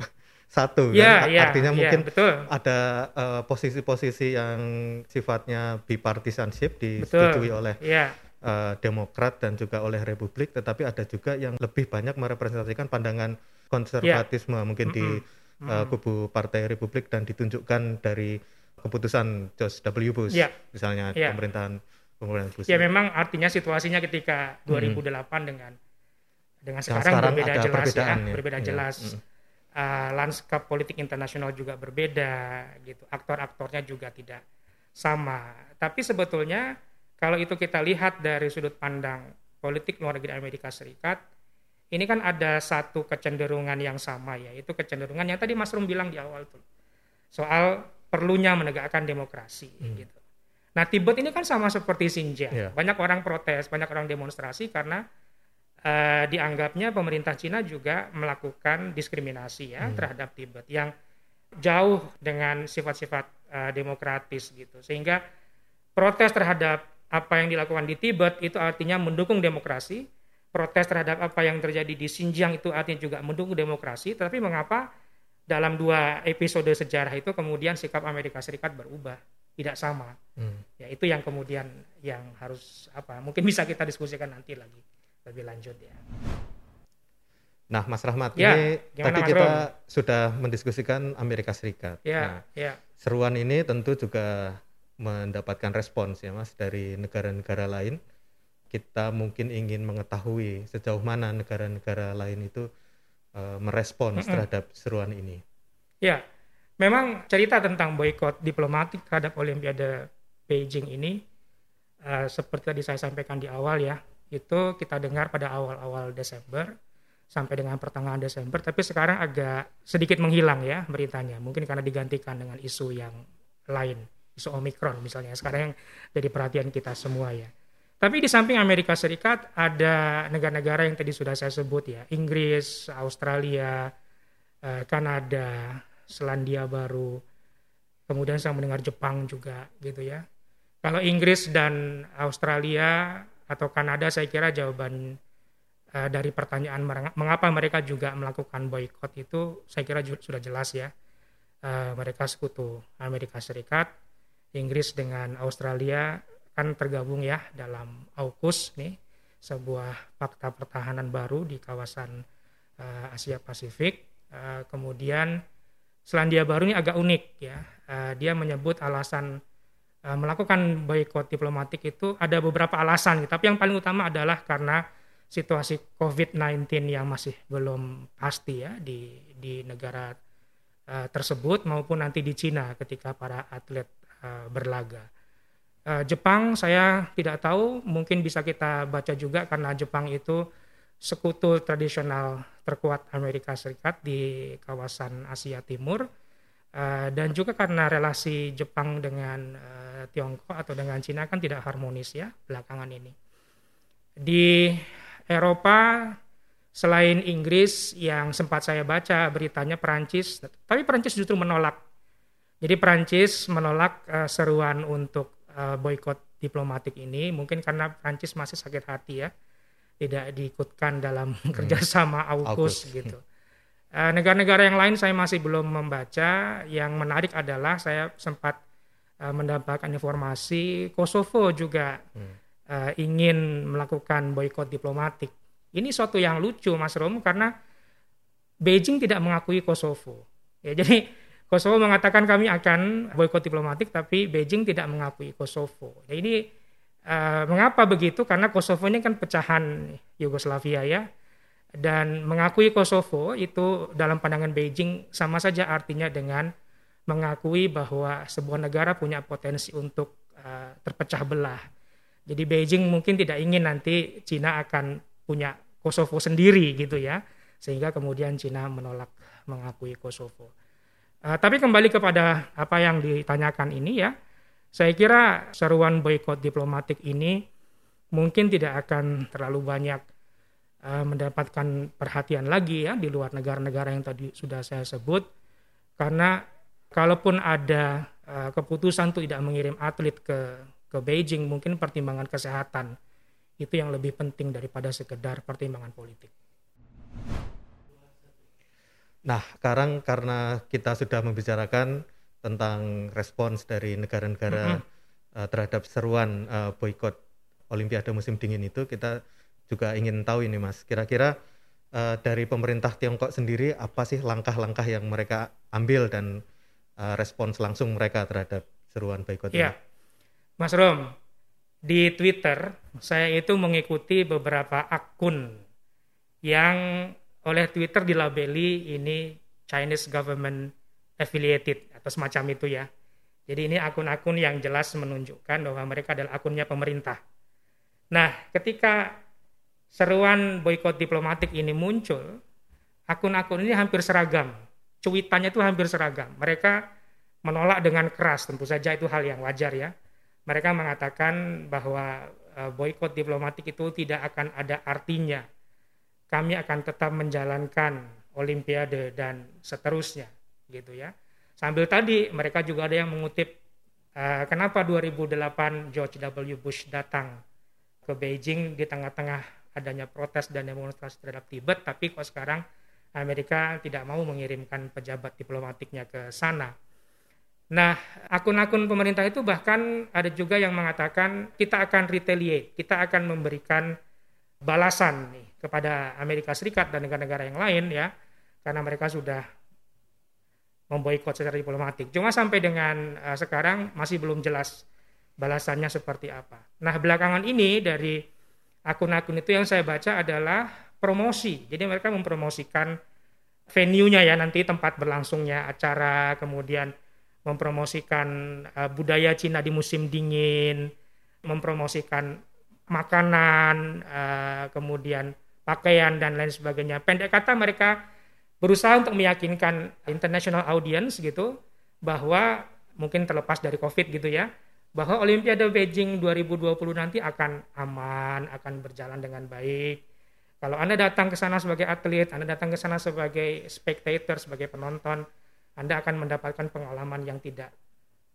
satu 0.48 0.96
ya, 0.96 1.27
kan 1.27 1.30
ya, 1.30 1.42
artinya 1.51 1.72
ya, 1.72 1.77
mungkin 1.77 2.00
betul. 2.08 2.34
ada 2.48 2.80
uh, 3.12 3.42
posisi-posisi 3.44 4.39
yang 4.39 4.60
sifatnya 5.06 5.84
bipartisanship 5.84 6.80
disetujui 6.80 7.51
oleh 7.51 7.75
ya. 7.84 8.16
uh, 8.48 8.80
Demokrat 8.80 9.44
dan 9.44 9.60
juga 9.60 9.84
oleh 9.84 10.00
Republik 10.08 10.56
tetapi 10.56 10.88
ada 10.88 11.04
juga 11.04 11.36
yang 11.36 11.60
lebih 11.60 11.92
banyak 11.92 12.16
merepresentasikan 12.16 12.88
pandangan 12.88 13.36
konservatisme 13.68 14.56
ya. 14.56 14.63
mungkin 14.63 14.88
mm 14.89 14.96
-hmm. 14.96 15.04
di 15.04 15.68
uh, 15.68 15.86
kubu 15.92 16.32
Partai 16.32 16.72
Republik 16.72 17.12
dan 17.12 17.27
ditunjukkan 17.27 18.00
dari 18.00 18.39
keputusan 18.77 19.58
George 19.60 19.77
W 19.84 20.12
Bush 20.16 20.38
ya. 20.38 20.48
misalnya 20.72 21.12
ya. 21.12 21.36
pemerintahan 21.36 21.82
pemerintahan 22.22 22.54
Bush. 22.56 22.68
Ya 22.70 22.77
memang 22.77 23.10
artinya 23.12 23.50
situasinya 23.50 24.00
ketika 24.00 24.62
2008 24.70 25.04
hmm. 25.04 25.44
dengan 25.44 25.72
dengan 26.58 26.82
sekarang, 26.82 27.04
sekarang 27.04 27.34
berbeda 27.36 27.54
jelas 27.63 27.88
ya, 27.94 28.06
ya, 28.06 28.34
berbeda 28.34 28.60
ya. 28.60 28.66
jelas. 28.66 28.96
Hmm. 29.16 29.22
Uh, 29.77 30.10
lanskap 30.17 30.65
politik 30.65 30.98
internasional 30.98 31.53
juga 31.53 31.77
berbeda 31.77 32.65
gitu. 32.81 33.05
Aktor-aktornya 33.13 33.86
juga 33.86 34.10
tidak 34.10 34.41
sama. 34.89 35.53
Tapi 35.77 36.01
sebetulnya 36.01 36.74
kalau 37.13 37.38
itu 37.38 37.53
kita 37.53 37.86
lihat 37.86 38.17
dari 38.25 38.50
sudut 38.50 38.74
pandang 38.74 39.29
politik 39.62 40.01
luar 40.01 40.17
negeri 40.17 40.34
Amerika 40.34 40.74
Serikat, 40.74 41.22
ini 41.93 42.10
kan 42.10 42.25
ada 42.25 42.57
satu 42.57 43.05
kecenderungan 43.05 43.77
yang 43.77 44.01
sama 44.01 44.34
ya, 44.41 44.50
itu 44.57 44.74
kecenderungan 44.74 45.29
yang 45.29 45.38
tadi 45.38 45.53
Mas 45.53 45.69
Rum 45.69 45.86
bilang 45.86 46.10
di 46.10 46.17
awal 46.17 46.50
tuh. 46.50 46.65
Soal 47.29 47.86
perlunya 48.10 48.57
menegakkan 48.57 49.05
demokrasi 49.05 49.69
hmm. 49.77 49.93
gitu. 49.93 50.19
Nah, 50.74 50.89
Tibet 50.89 51.22
ini 51.22 51.29
kan 51.29 51.46
sama 51.46 51.69
seperti 51.69 52.10
Xinjiang. 52.10 52.53
Yeah. 52.53 52.72
Banyak 52.74 52.98
orang 52.98 53.22
protes, 53.22 53.69
banyak 53.69 53.86
orang 53.93 54.10
demonstrasi 54.10 54.74
karena 54.74 55.05
uh, 55.84 56.25
dianggapnya 56.29 56.89
pemerintah 56.96 57.38
Cina 57.38 57.62
juga 57.62 58.10
melakukan 58.13 58.96
diskriminasi 58.96 59.75
ya 59.77 59.89
hmm. 59.89 59.96
terhadap 59.98 60.29
Tibet 60.34 60.65
yang 60.72 60.89
jauh 61.57 62.03
dengan 62.22 62.65
sifat-sifat 62.65 63.25
uh, 63.51 63.72
demokratis 63.74 64.53
gitu. 64.53 64.79
Sehingga 64.81 65.22
protes 65.93 66.31
terhadap 66.34 66.86
apa 67.07 67.34
yang 67.39 67.48
dilakukan 67.51 67.86
di 67.88 67.96
Tibet 67.96 68.39
itu 68.43 68.60
artinya 68.60 69.00
mendukung 69.00 69.39
demokrasi, 69.39 70.05
protes 70.51 70.86
terhadap 70.88 71.24
apa 71.24 71.41
yang 71.46 71.57
terjadi 71.63 71.93
di 71.93 72.07
Xinjiang 72.07 72.60
itu 72.60 72.69
artinya 72.74 73.00
juga 73.00 73.17
mendukung 73.24 73.55
demokrasi, 73.55 74.17
tapi 74.17 74.43
mengapa 74.43 74.91
dalam 75.48 75.79
dua 75.79 76.22
episode 76.27 76.67
sejarah 76.67 77.15
itu 77.15 77.31
kemudian 77.31 77.79
sikap 77.79 78.03
Amerika 78.03 78.43
Serikat 78.43 78.75
berubah? 78.75 79.15
tidak 79.57 79.74
sama. 79.74 80.13
Hmm. 80.38 80.62
Ya 80.77 80.86
itu 80.93 81.10
yang 81.10 81.25
kemudian 81.25 81.65
yang 82.05 82.22
harus 82.38 82.93
apa? 82.93 83.17
Mungkin 83.25 83.41
bisa 83.41 83.65
kita 83.65 83.81
diskusikan 83.89 84.29
nanti 84.29 84.53
lagi 84.53 84.77
lebih 85.27 85.43
lanjut 85.43 85.75
ya. 85.75 85.96
Nah, 87.67 87.84
Mas 87.84 88.00
Rahmat, 88.00 88.39
ya, 88.39 88.55
ini 88.55 88.79
tadi 88.96 89.19
Mas 89.19 89.27
kita 89.27 89.43
Rum? 89.43 89.91
sudah 89.91 90.24
mendiskusikan 90.39 91.01
Amerika 91.19 91.51
Serikat. 91.51 92.00
Ya, 92.07 92.24
nah, 92.24 92.39
ya. 92.55 92.79
Seruan 92.96 93.36
ini 93.36 93.60
tentu 93.67 94.00
juga 94.00 94.55
mendapatkan 94.96 95.75
respons 95.75 96.24
ya, 96.24 96.31
Mas, 96.31 96.55
dari 96.55 96.96
negara-negara 96.96 97.67
lain. 97.67 98.00
Kita 98.72 99.12
mungkin 99.12 99.51
ingin 99.51 99.84
mengetahui 99.84 100.72
sejauh 100.72 101.03
mana 101.03 101.36
negara-negara 101.36 102.15
lain 102.15 102.48
itu 102.48 102.72
uh, 103.36 103.60
merespons 103.60 104.24
mm 104.24 104.24
-mm. 104.24 104.31
terhadap 104.31 104.63
seruan 104.72 105.12
ini. 105.12 105.43
Ya, 106.00 106.24
memang 106.79 107.27
cerita 107.27 107.60
tentang 107.60 108.00
boykot 108.00 108.39
diplomatik 108.39 109.03
terhadap 109.03 109.36
Olimpiade 109.36 110.07
Beijing 110.48 110.88
ini 110.88 111.19
uh, 112.07 112.31
seperti 112.31 112.72
tadi 112.72 112.81
saya 112.86 113.00
sampaikan 113.01 113.41
di 113.41 113.52
awal 113.52 113.84
ya 113.84 113.99
itu 114.34 114.76
kita 114.76 115.00
dengar 115.00 115.32
pada 115.32 115.52
awal-awal 115.54 116.12
Desember 116.12 116.76
sampai 117.28 117.60
dengan 117.60 117.76
pertengahan 117.76 118.20
Desember 118.20 118.63
tapi 118.63 118.84
sekarang 118.84 119.20
agak 119.20 119.84
sedikit 119.84 120.20
menghilang 120.24 120.63
ya 120.63 120.88
beritanya 120.88 121.40
mungkin 121.44 121.68
karena 121.68 121.84
digantikan 121.84 122.40
dengan 122.40 122.56
isu 122.60 122.96
yang 122.96 123.12
lain 123.68 124.00
isu 124.40 124.56
Omikron 124.56 125.04
misalnya 125.04 125.36
sekarang 125.36 125.72
yang 125.72 125.74
jadi 126.16 126.28
perhatian 126.32 126.68
kita 126.72 126.96
semua 126.96 127.36
ya 127.36 127.52
tapi 127.98 128.22
di 128.24 128.30
samping 128.32 128.56
Amerika 128.62 128.96
Serikat 128.96 129.52
ada 129.58 130.28
negara-negara 130.32 130.88
yang 130.88 130.96
tadi 130.96 131.12
sudah 131.12 131.36
saya 131.36 131.52
sebut 131.52 131.84
ya 131.92 132.02
Inggris 132.16 132.88
Australia 132.94 133.92
eh, 134.63 134.84
Kanada 134.88 135.82
Selandia 136.08 136.66
Baru. 136.66 137.20
Kemudian 138.08 138.40
saya 138.40 138.56
mendengar 138.56 138.80
Jepang 138.80 139.28
juga 139.28 139.68
gitu 139.84 140.00
ya. 140.00 140.24
Kalau 140.80 141.04
Inggris 141.04 141.52
dan 141.52 142.08
Australia 142.16 143.20
atau 143.47 143.71
Kanada 143.71 144.12
saya 144.12 144.27
kira 144.27 144.51
jawaban 144.51 145.15
uh, 145.95 146.10
dari 146.12 146.29
pertanyaan 146.36 146.83
mengapa 147.15 147.47
mereka 147.49 147.79
juga 147.81 148.12
melakukan 148.13 148.67
boykot 148.67 149.12
itu 149.15 149.63
saya 149.67 149.83
kira 149.88 150.03
sudah 150.03 150.39
jelas 150.43 150.75
ya. 150.75 150.91
Uh, 151.57 151.97
mereka 151.97 152.29
sekutu 152.29 152.86
Amerika 153.01 153.41
Serikat, 153.41 153.89
Inggris 154.53 154.93
dengan 154.93 155.33
Australia 155.41 156.21
kan 156.53 156.73
tergabung 156.77 157.25
ya 157.25 157.41
dalam 157.53 158.05
AUKUS 158.17 158.77
nih 158.77 158.97
sebuah 159.38 160.17
fakta 160.17 160.49
pertahanan 160.49 161.13
baru 161.13 161.45
di 161.45 161.62
kawasan 161.62 162.25
uh, 162.81 163.13
Asia 163.13 163.38
Pasifik. 163.38 164.05
Uh, 164.27 164.65
kemudian 164.67 165.39
Selandia 166.03 166.43
Baru 166.43 166.67
ini 166.67 166.75
agak 166.75 166.97
unik 166.97 167.23
ya. 167.39 167.57
Uh, 167.88 168.13
dia 168.17 168.36
menyebut 168.36 168.81
alasan 168.83 169.39
uh, 170.05 170.17
melakukan 170.17 170.86
boykot 170.86 171.31
diplomatik 171.31 171.81
itu 171.88 172.13
ada 172.19 172.38
beberapa 172.38 172.77
alasan, 172.77 173.25
tapi 173.25 173.49
yang 173.49 173.57
paling 173.57 173.79
utama 173.79 174.12
adalah 174.12 174.43
karena 174.43 174.86
situasi 175.27 175.99
COVID-19 175.99 176.88
yang 176.88 177.07
masih 177.07 177.36
belum 177.51 178.07
pasti 178.15 178.63
ya 178.63 178.79
di 178.79 179.19
di 179.36 179.62
negara 179.63 180.15
uh, 180.88 181.07
tersebut 181.12 181.67
maupun 181.67 181.99
nanti 181.99 182.23
di 182.23 182.31
Cina 182.31 182.73
ketika 182.79 183.12
para 183.12 183.45
atlet 183.51 183.88
uh, 184.23 184.47
berlaga. 184.47 185.03
Uh, 185.88 186.03
Jepang 186.03 186.55
saya 186.55 187.12
tidak 187.15 187.39
tahu, 187.43 187.79
mungkin 187.83 188.19
bisa 188.19 188.43
kita 188.43 188.88
baca 188.88 189.15
juga 189.15 189.47
karena 189.47 189.71
Jepang 189.75 190.07
itu 190.12 190.47
sekutu 190.97 191.62
tradisional 191.62 192.41
terkuat 192.65 193.07
Amerika 193.13 193.53
Serikat 193.53 194.01
di 194.01 194.51
kawasan 194.65 195.29
Asia 195.29 195.62
Timur 195.62 196.10
uh, 196.78 197.10
dan 197.10 197.34
juga 197.34 197.58
karena 197.58 197.90
relasi 197.90 198.54
Jepang 198.54 199.02
dengan 199.02 199.58
uh, 199.58 200.04
Tiongkok 200.13 200.54
atau 200.54 200.78
dengan 200.78 201.02
Cina 201.02 201.26
kan 201.26 201.42
tidak 201.42 201.66
harmonis 201.66 202.13
ya 202.13 202.30
belakangan 202.30 202.88
ini. 202.94 203.12
Di 204.13 204.74
Eropa 205.26 206.10
selain 206.70 207.26
Inggris 207.26 207.98
yang 207.98 208.32
sempat 208.38 208.62
saya 208.62 208.86
baca 208.86 209.34
beritanya 209.34 209.82
Perancis, 209.82 210.46
tapi 210.70 210.86
Perancis 210.86 211.18
justru 211.18 211.34
menolak. 211.34 211.82
Jadi 212.62 212.78
Perancis 212.78 213.50
menolak 213.50 214.06
uh, 214.06 214.30
seruan 214.30 214.86
untuk 214.86 215.50
uh, 215.58 215.78
boykot 215.78 216.38
diplomatik 216.38 216.94
ini 217.02 217.34
mungkin 217.34 217.66
karena 217.66 217.90
Perancis 217.90 218.38
masih 218.38 218.62
sakit 218.62 218.84
hati 218.86 219.26
ya 219.26 219.30
tidak 219.98 220.30
diikutkan 220.38 221.02
dalam 221.02 221.34
hmm. 221.38 221.54
kerjasama 221.54 222.30
AUKUS, 222.38 222.94
gitu. 222.94 223.18
Uh, 223.88 224.12
negara-negara 224.12 224.67
yang 224.67 224.76
lain 224.76 224.95
saya 225.00 225.15
masih 225.15 225.39
belum 225.39 225.67
membaca. 225.67 226.62
Yang 226.67 226.91
menarik 226.95 227.32
adalah 227.32 227.80
saya 227.80 228.12
sempat 228.19 228.60
uh, 229.23 229.34
mendapatkan 229.34 229.88
informasi 229.88 230.91
Kosovo 230.91 231.50
juga 231.56 232.00
hmm. 232.13 232.34
uh, 232.67 232.91
ingin 233.00 233.67
melakukan 233.67 234.36
boykot 234.36 234.67
diplomatik. 234.67 235.32
Ini 235.71 235.91
suatu 235.91 236.19
yang 236.19 236.39
lucu, 236.43 236.73
Mas 236.76 236.95
Rom, 237.00 237.19
karena 237.23 237.54
Beijing 238.58 238.97
tidak 238.97 239.21
mengakui 239.21 239.62
Kosovo. 239.62 240.28
Ya, 240.65 240.76
jadi 240.76 241.08
Kosovo 241.52 241.80
mengatakan 241.80 242.28
kami 242.28 242.52
akan 242.52 243.13
boykot 243.15 243.39
diplomatik, 243.39 243.93
tapi 243.93 244.28
Beijing 244.28 244.67
tidak 244.67 244.89
mengakui 244.91 245.32
Kosovo. 245.32 246.04
Jadi 246.08 246.19
ini 246.19 246.36
Uh, 247.08 247.47
mengapa 247.47 247.88
begitu? 247.88 248.28
Karena 248.28 248.52
Kosovo 248.52 248.84
ini 248.84 249.00
kan 249.00 249.15
pecahan 249.15 249.95
Yugoslavia 250.19 250.84
ya. 250.84 251.08
Dan 251.71 252.25
mengakui 252.25 252.73
Kosovo 252.73 253.36
itu 253.38 253.91
dalam 253.93 254.17
pandangan 254.17 254.49
Beijing 254.56 255.12
sama 255.13 255.38
saja 255.38 255.67
artinya 255.69 256.08
dengan 256.08 256.49
mengakui 257.08 257.67
bahwa 257.71 258.25
sebuah 258.25 258.67
negara 258.67 258.97
punya 258.97 259.23
potensi 259.23 259.71
untuk 259.75 260.32
uh, 260.39 260.73
terpecah 260.82 261.21
belah. 261.27 261.62
Jadi 262.27 262.43
Beijing 262.43 262.84
mungkin 262.88 263.15
tidak 263.15 263.39
ingin 263.39 263.67
nanti 263.67 264.23
Cina 264.23 264.60
akan 264.63 264.99
punya 265.27 265.56
Kosovo 265.84 266.17
sendiri 266.19 266.75
gitu 266.75 266.97
ya. 266.97 267.21
Sehingga 267.60 267.93
kemudian 267.93 268.36
Cina 268.39 268.67
menolak 268.67 269.12
mengakui 269.47 269.95
Kosovo. 269.95 270.51
Uh, 271.23 271.38
tapi 271.38 271.60
kembali 271.60 271.91
kepada 271.91 272.51
apa 272.56 272.77
yang 272.80 273.01
ditanyakan 273.01 273.73
ini 273.73 273.93
ya 274.01 274.12
saya 274.71 274.93
kira 274.93 275.49
seruan 275.56 276.03
boykot 276.03 276.43
diplomatik 276.43 277.01
ini 277.01 277.47
mungkin 278.13 278.51
tidak 278.51 278.88
akan 278.88 279.25
terlalu 279.32 279.60
banyak 279.63 280.01
uh, 280.88 281.04
mendapatkan 281.04 281.91
perhatian 282.00 282.47
lagi 282.47 282.88
ya 282.88 282.95
di 282.95 283.12
luar 283.12 283.36
negara-negara 283.36 283.91
yang 283.91 284.08
tadi 284.08 284.32
sudah 284.32 284.63
saya 284.63 284.88
sebut 284.88 285.28
karena 286.00 286.39
kalaupun 286.88 287.43
ada 287.43 288.08
uh, 288.23 288.50
keputusan 288.56 289.12
untuk 289.12 289.28
tidak 289.28 289.43
mengirim 289.43 289.76
atlet 289.84 290.15
ke 290.23 290.39
ke 290.88 290.97
Beijing 291.04 291.52
mungkin 291.52 291.76
pertimbangan 291.76 292.32
kesehatan 292.32 292.95
itu 293.60 293.76
yang 293.76 293.91
lebih 293.91 294.15
penting 294.15 294.56
daripada 294.56 294.93
sekedar 294.93 295.43
pertimbangan 295.43 295.91
politik. 295.91 296.32
Nah, 299.28 299.43
sekarang 299.60 300.00
karena 300.06 300.63
kita 300.71 300.95
sudah 300.95 301.19
membicarakan 301.26 302.08
tentang 302.39 303.12
respons 303.12 303.67
dari 303.67 304.00
negara-negara 304.00 304.78
mm 304.78 304.80
-hmm. 304.80 305.36
uh, 305.36 305.47
terhadap 305.52 305.84
seruan 305.84 306.47
uh, 306.47 306.71
boykot 306.78 307.19
Olimpiade 307.67 308.15
musim 308.15 308.39
dingin 308.39 308.63
itu, 308.63 308.88
kita 308.88 309.28
juga 309.67 309.93
ingin 309.93 310.23
tahu 310.23 310.47
ini, 310.47 310.58
Mas. 310.58 310.84
Kira-kira 310.88 311.38
uh, 311.91 312.15
dari 312.19 312.47
pemerintah 312.47 312.95
Tiongkok 312.95 313.32
sendiri 313.32 313.75
apa 313.75 314.03
sih 314.08 314.19
langkah-langkah 314.23 314.84
yang 314.88 315.06
mereka 315.08 315.53
ambil 315.71 316.08
dan 316.12 316.41
uh, 316.97 317.15
respons 317.19 317.60
langsung 317.62 317.95
mereka 317.95 318.25
terhadap 318.27 318.65
seruan 318.91 319.23
boykot 319.27 319.53
ya. 319.53 319.71
ini? 319.71 319.75
Mas 320.58 320.73
Rom, 320.73 321.13
di 321.77 322.10
Twitter 322.17 322.73
saya 322.97 323.30
itu 323.30 323.53
mengikuti 323.53 324.25
beberapa 324.25 324.89
akun 324.89 325.53
yang 326.41 327.10
oleh 327.45 327.65
Twitter 327.71 328.03
dilabeli 328.03 328.97
ini 328.97 329.38
Chinese 329.69 330.10
government 330.10 330.73
affiliated 331.19 331.91
atau 331.93 332.10
semacam 332.10 332.43
itu 332.58 332.65
ya. 332.67 332.86
Jadi 333.47 333.71
ini 333.71 333.77
akun-akun 333.80 334.36
yang 334.36 334.60
jelas 334.60 334.91
menunjukkan 334.99 335.63
bahwa 335.63 335.84
mereka 335.88 336.12
adalah 336.12 336.36
akunnya 336.36 336.67
pemerintah. 336.67 337.15
Nah, 338.12 338.51
ketika 338.51 339.15
seruan 339.88 340.62
boykot 340.62 341.00
diplomatik 341.00 341.52
ini 341.56 341.71
muncul, 341.71 342.41
akun-akun 343.08 343.63
ini 343.63 343.73
hampir 343.73 344.04
seragam. 344.04 344.52
Cuitannya 345.02 345.54
itu 345.54 345.62
hampir 345.63 345.88
seragam. 345.88 346.34
Mereka 346.38 346.89
menolak 347.45 347.80
dengan 347.86 348.12
keras, 348.12 348.50
tentu 348.50 348.65
saja 348.67 348.91
itu 348.93 349.08
hal 349.08 349.23
yang 349.23 349.39
wajar 349.45 349.71
ya. 349.71 349.89
Mereka 350.47 350.73
mengatakan 350.73 351.67
bahwa 351.71 352.28
eh, 352.58 352.71
boykot 352.71 353.13
diplomatik 353.13 353.67
itu 353.71 353.93
tidak 353.93 354.34
akan 354.34 354.52
ada 354.56 354.82
artinya 354.84 355.45
kami 356.28 356.60
akan 356.60 356.80
tetap 356.84 357.12
menjalankan 357.15 358.04
olimpiade 358.36 359.15
dan 359.15 359.47
seterusnya 359.63 360.28
gitu 360.67 360.93
ya. 360.93 361.15
Sambil 361.58 361.89
tadi 361.89 362.30
mereka 362.30 362.62
juga 362.62 362.86
ada 362.86 363.02
yang 363.02 363.10
mengutip 363.10 363.58
uh, 364.13 364.45
kenapa 364.45 364.86
2008 364.86 365.89
George 365.89 366.21
W. 366.21 366.54
Bush 366.60 366.86
datang 366.91 367.41
ke 368.06 368.13
Beijing 368.13 368.78
di 368.78 368.86
tengah-tengah 368.86 369.41
adanya 369.78 370.10
protes 370.10 370.50
dan 370.50 370.66
demonstrasi 370.66 371.22
terhadap 371.22 371.46
Tibet, 371.46 371.86
tapi 371.86 372.10
kok 372.10 372.26
sekarang 372.26 372.66
Amerika 373.13 373.78
tidak 373.80 374.04
mau 374.04 374.20
mengirimkan 374.26 374.90
pejabat 374.90 375.38
diplomatiknya 375.38 376.10
ke 376.10 376.34
sana. 376.34 376.74
Nah, 377.68 378.00
akun-akun 378.32 378.88
pemerintah 378.88 379.28
itu 379.28 379.44
bahkan 379.44 380.08
ada 380.16 380.32
juga 380.32 380.56
yang 380.56 380.72
mengatakan 380.72 381.52
kita 381.60 381.84
akan 381.84 382.08
retaliate, 382.08 382.72
kita 382.80 383.04
akan 383.04 383.28
memberikan 383.28 383.94
balasan 384.58 385.36
nih 385.36 385.48
kepada 385.60 386.16
Amerika 386.18 386.56
Serikat 386.56 386.90
dan 386.90 387.04
negara-negara 387.04 387.50
yang 387.52 387.60
lain 387.60 387.86
ya 387.92 388.08
karena 388.63 388.82
mereka 388.82 389.12
sudah 389.12 389.44
memboikot 390.88 391.36
secara 391.36 391.60
diplomatik. 391.60 392.08
Cuma 392.16 392.32
sampai 392.32 392.63
dengan 392.63 393.20
uh, 393.20 393.36
sekarang 393.36 393.92
masih 394.00 394.24
belum 394.24 394.40
jelas 394.40 394.88
balasannya 395.36 395.92
seperti 395.92 396.32
apa. 396.32 396.63
Nah, 396.82 396.96
belakangan 396.96 397.44
ini 397.44 397.84
dari 397.84 398.24
akun-akun 398.88 399.43
itu 399.43 399.52
yang 399.52 399.67
saya 399.67 399.84
baca 399.84 400.23
adalah 400.23 400.71
promosi. 401.04 401.67
Jadi 401.67 401.84
mereka 401.84 402.08
mempromosikan 402.08 402.95
venue-nya 403.67 404.23
ya 404.23 404.39
nanti 404.39 404.63
tempat 404.63 404.95
berlangsungnya 404.95 405.67
acara, 405.67 406.39
kemudian 406.39 406.95
mempromosikan 407.43 408.28
uh, 408.71 408.88
budaya 408.91 409.36
Cina 409.36 409.60
di 409.60 409.71
musim 409.71 410.08
dingin, 410.08 410.88
mempromosikan 411.43 412.39
makanan, 412.88 414.04
uh, 414.08 414.65
kemudian 414.71 415.36
pakaian 415.67 416.15
dan 416.15 416.39
lain 416.39 416.52
sebagainya. 416.52 417.04
Pendek 417.04 417.28
kata 417.28 417.52
mereka 417.56 418.08
berusaha 418.63 419.04
untuk 419.04 419.13
meyakinkan 419.13 419.91
international 420.08 420.63
audience 420.71 421.19
gitu 421.19 421.60
bahwa 422.00 422.63
mungkin 422.95 423.28
terlepas 423.28 423.60
dari 423.60 423.76
Covid 423.76 424.08
gitu 424.10 424.32
ya, 424.32 424.47
bahwa 424.97 425.21
Olimpiade 425.21 425.69
Beijing 425.69 426.17
2020 426.17 426.73
nanti 426.97 427.21
akan 427.21 427.62
aman, 427.77 428.49
akan 428.49 428.73
berjalan 428.81 429.21
dengan 429.21 429.45
baik. 429.45 430.01
Kalau 430.57 430.73
Anda 430.73 430.97
datang 430.97 431.29
ke 431.29 431.38
sana 431.38 431.62
sebagai 431.62 431.86
atlet, 431.86 432.33
Anda 432.33 432.57
datang 432.57 432.73
ke 432.73 432.81
sana 432.81 432.97
sebagai 432.97 433.69
spectator, 433.69 434.41
sebagai 434.41 434.65
penonton, 434.73 435.21
Anda 435.77 436.01
akan 436.01 436.25
mendapatkan 436.25 436.73
pengalaman 436.73 437.21
yang 437.29 437.38
tidak 437.38 437.69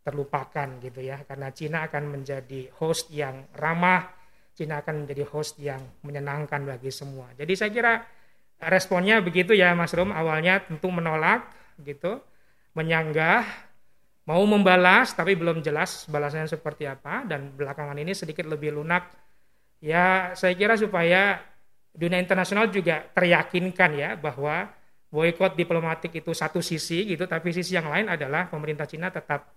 terlupakan 0.06 0.78
gitu 0.78 1.02
ya, 1.02 1.26
karena 1.26 1.50
Cina 1.50 1.82
akan 1.90 2.14
menjadi 2.14 2.70
host 2.78 3.10
yang 3.10 3.42
ramah, 3.58 4.14
Cina 4.54 4.86
akan 4.86 5.02
menjadi 5.02 5.26
host 5.26 5.58
yang 5.58 5.82
menyenangkan 6.06 6.62
bagi 6.62 6.94
semua. 6.94 7.26
Jadi 7.34 7.58
saya 7.58 7.70
kira 7.74 8.06
responnya 8.70 9.18
begitu 9.18 9.50
ya 9.50 9.74
Mas 9.74 9.90
Rom, 9.90 10.14
awalnya 10.14 10.62
tentu 10.62 10.94
menolak 10.94 11.42
gitu, 11.82 12.22
menyanggah, 12.78 13.42
mau 14.22 14.42
membalas 14.46 15.14
tapi 15.16 15.34
belum 15.34 15.64
jelas 15.64 16.06
balasannya 16.06 16.46
seperti 16.46 16.86
apa 16.86 17.26
dan 17.26 17.50
belakangan 17.54 17.98
ini 17.98 18.14
sedikit 18.14 18.46
lebih 18.46 18.78
lunak. 18.78 19.10
Ya 19.82 20.30
saya 20.38 20.54
kira 20.54 20.78
supaya 20.78 21.42
dunia 21.90 22.22
internasional 22.22 22.70
juga 22.70 23.02
teryakinkan 23.12 23.90
ya 23.98 24.10
bahwa 24.14 24.70
boykot 25.12 25.58
diplomatik 25.58 26.14
itu 26.16 26.32
satu 26.32 26.64
sisi 26.64 27.04
gitu, 27.04 27.28
tapi 27.28 27.52
sisi 27.52 27.76
yang 27.76 27.90
lain 27.90 28.08
adalah 28.08 28.48
pemerintah 28.48 28.88
Cina 28.88 29.12
tetap 29.12 29.52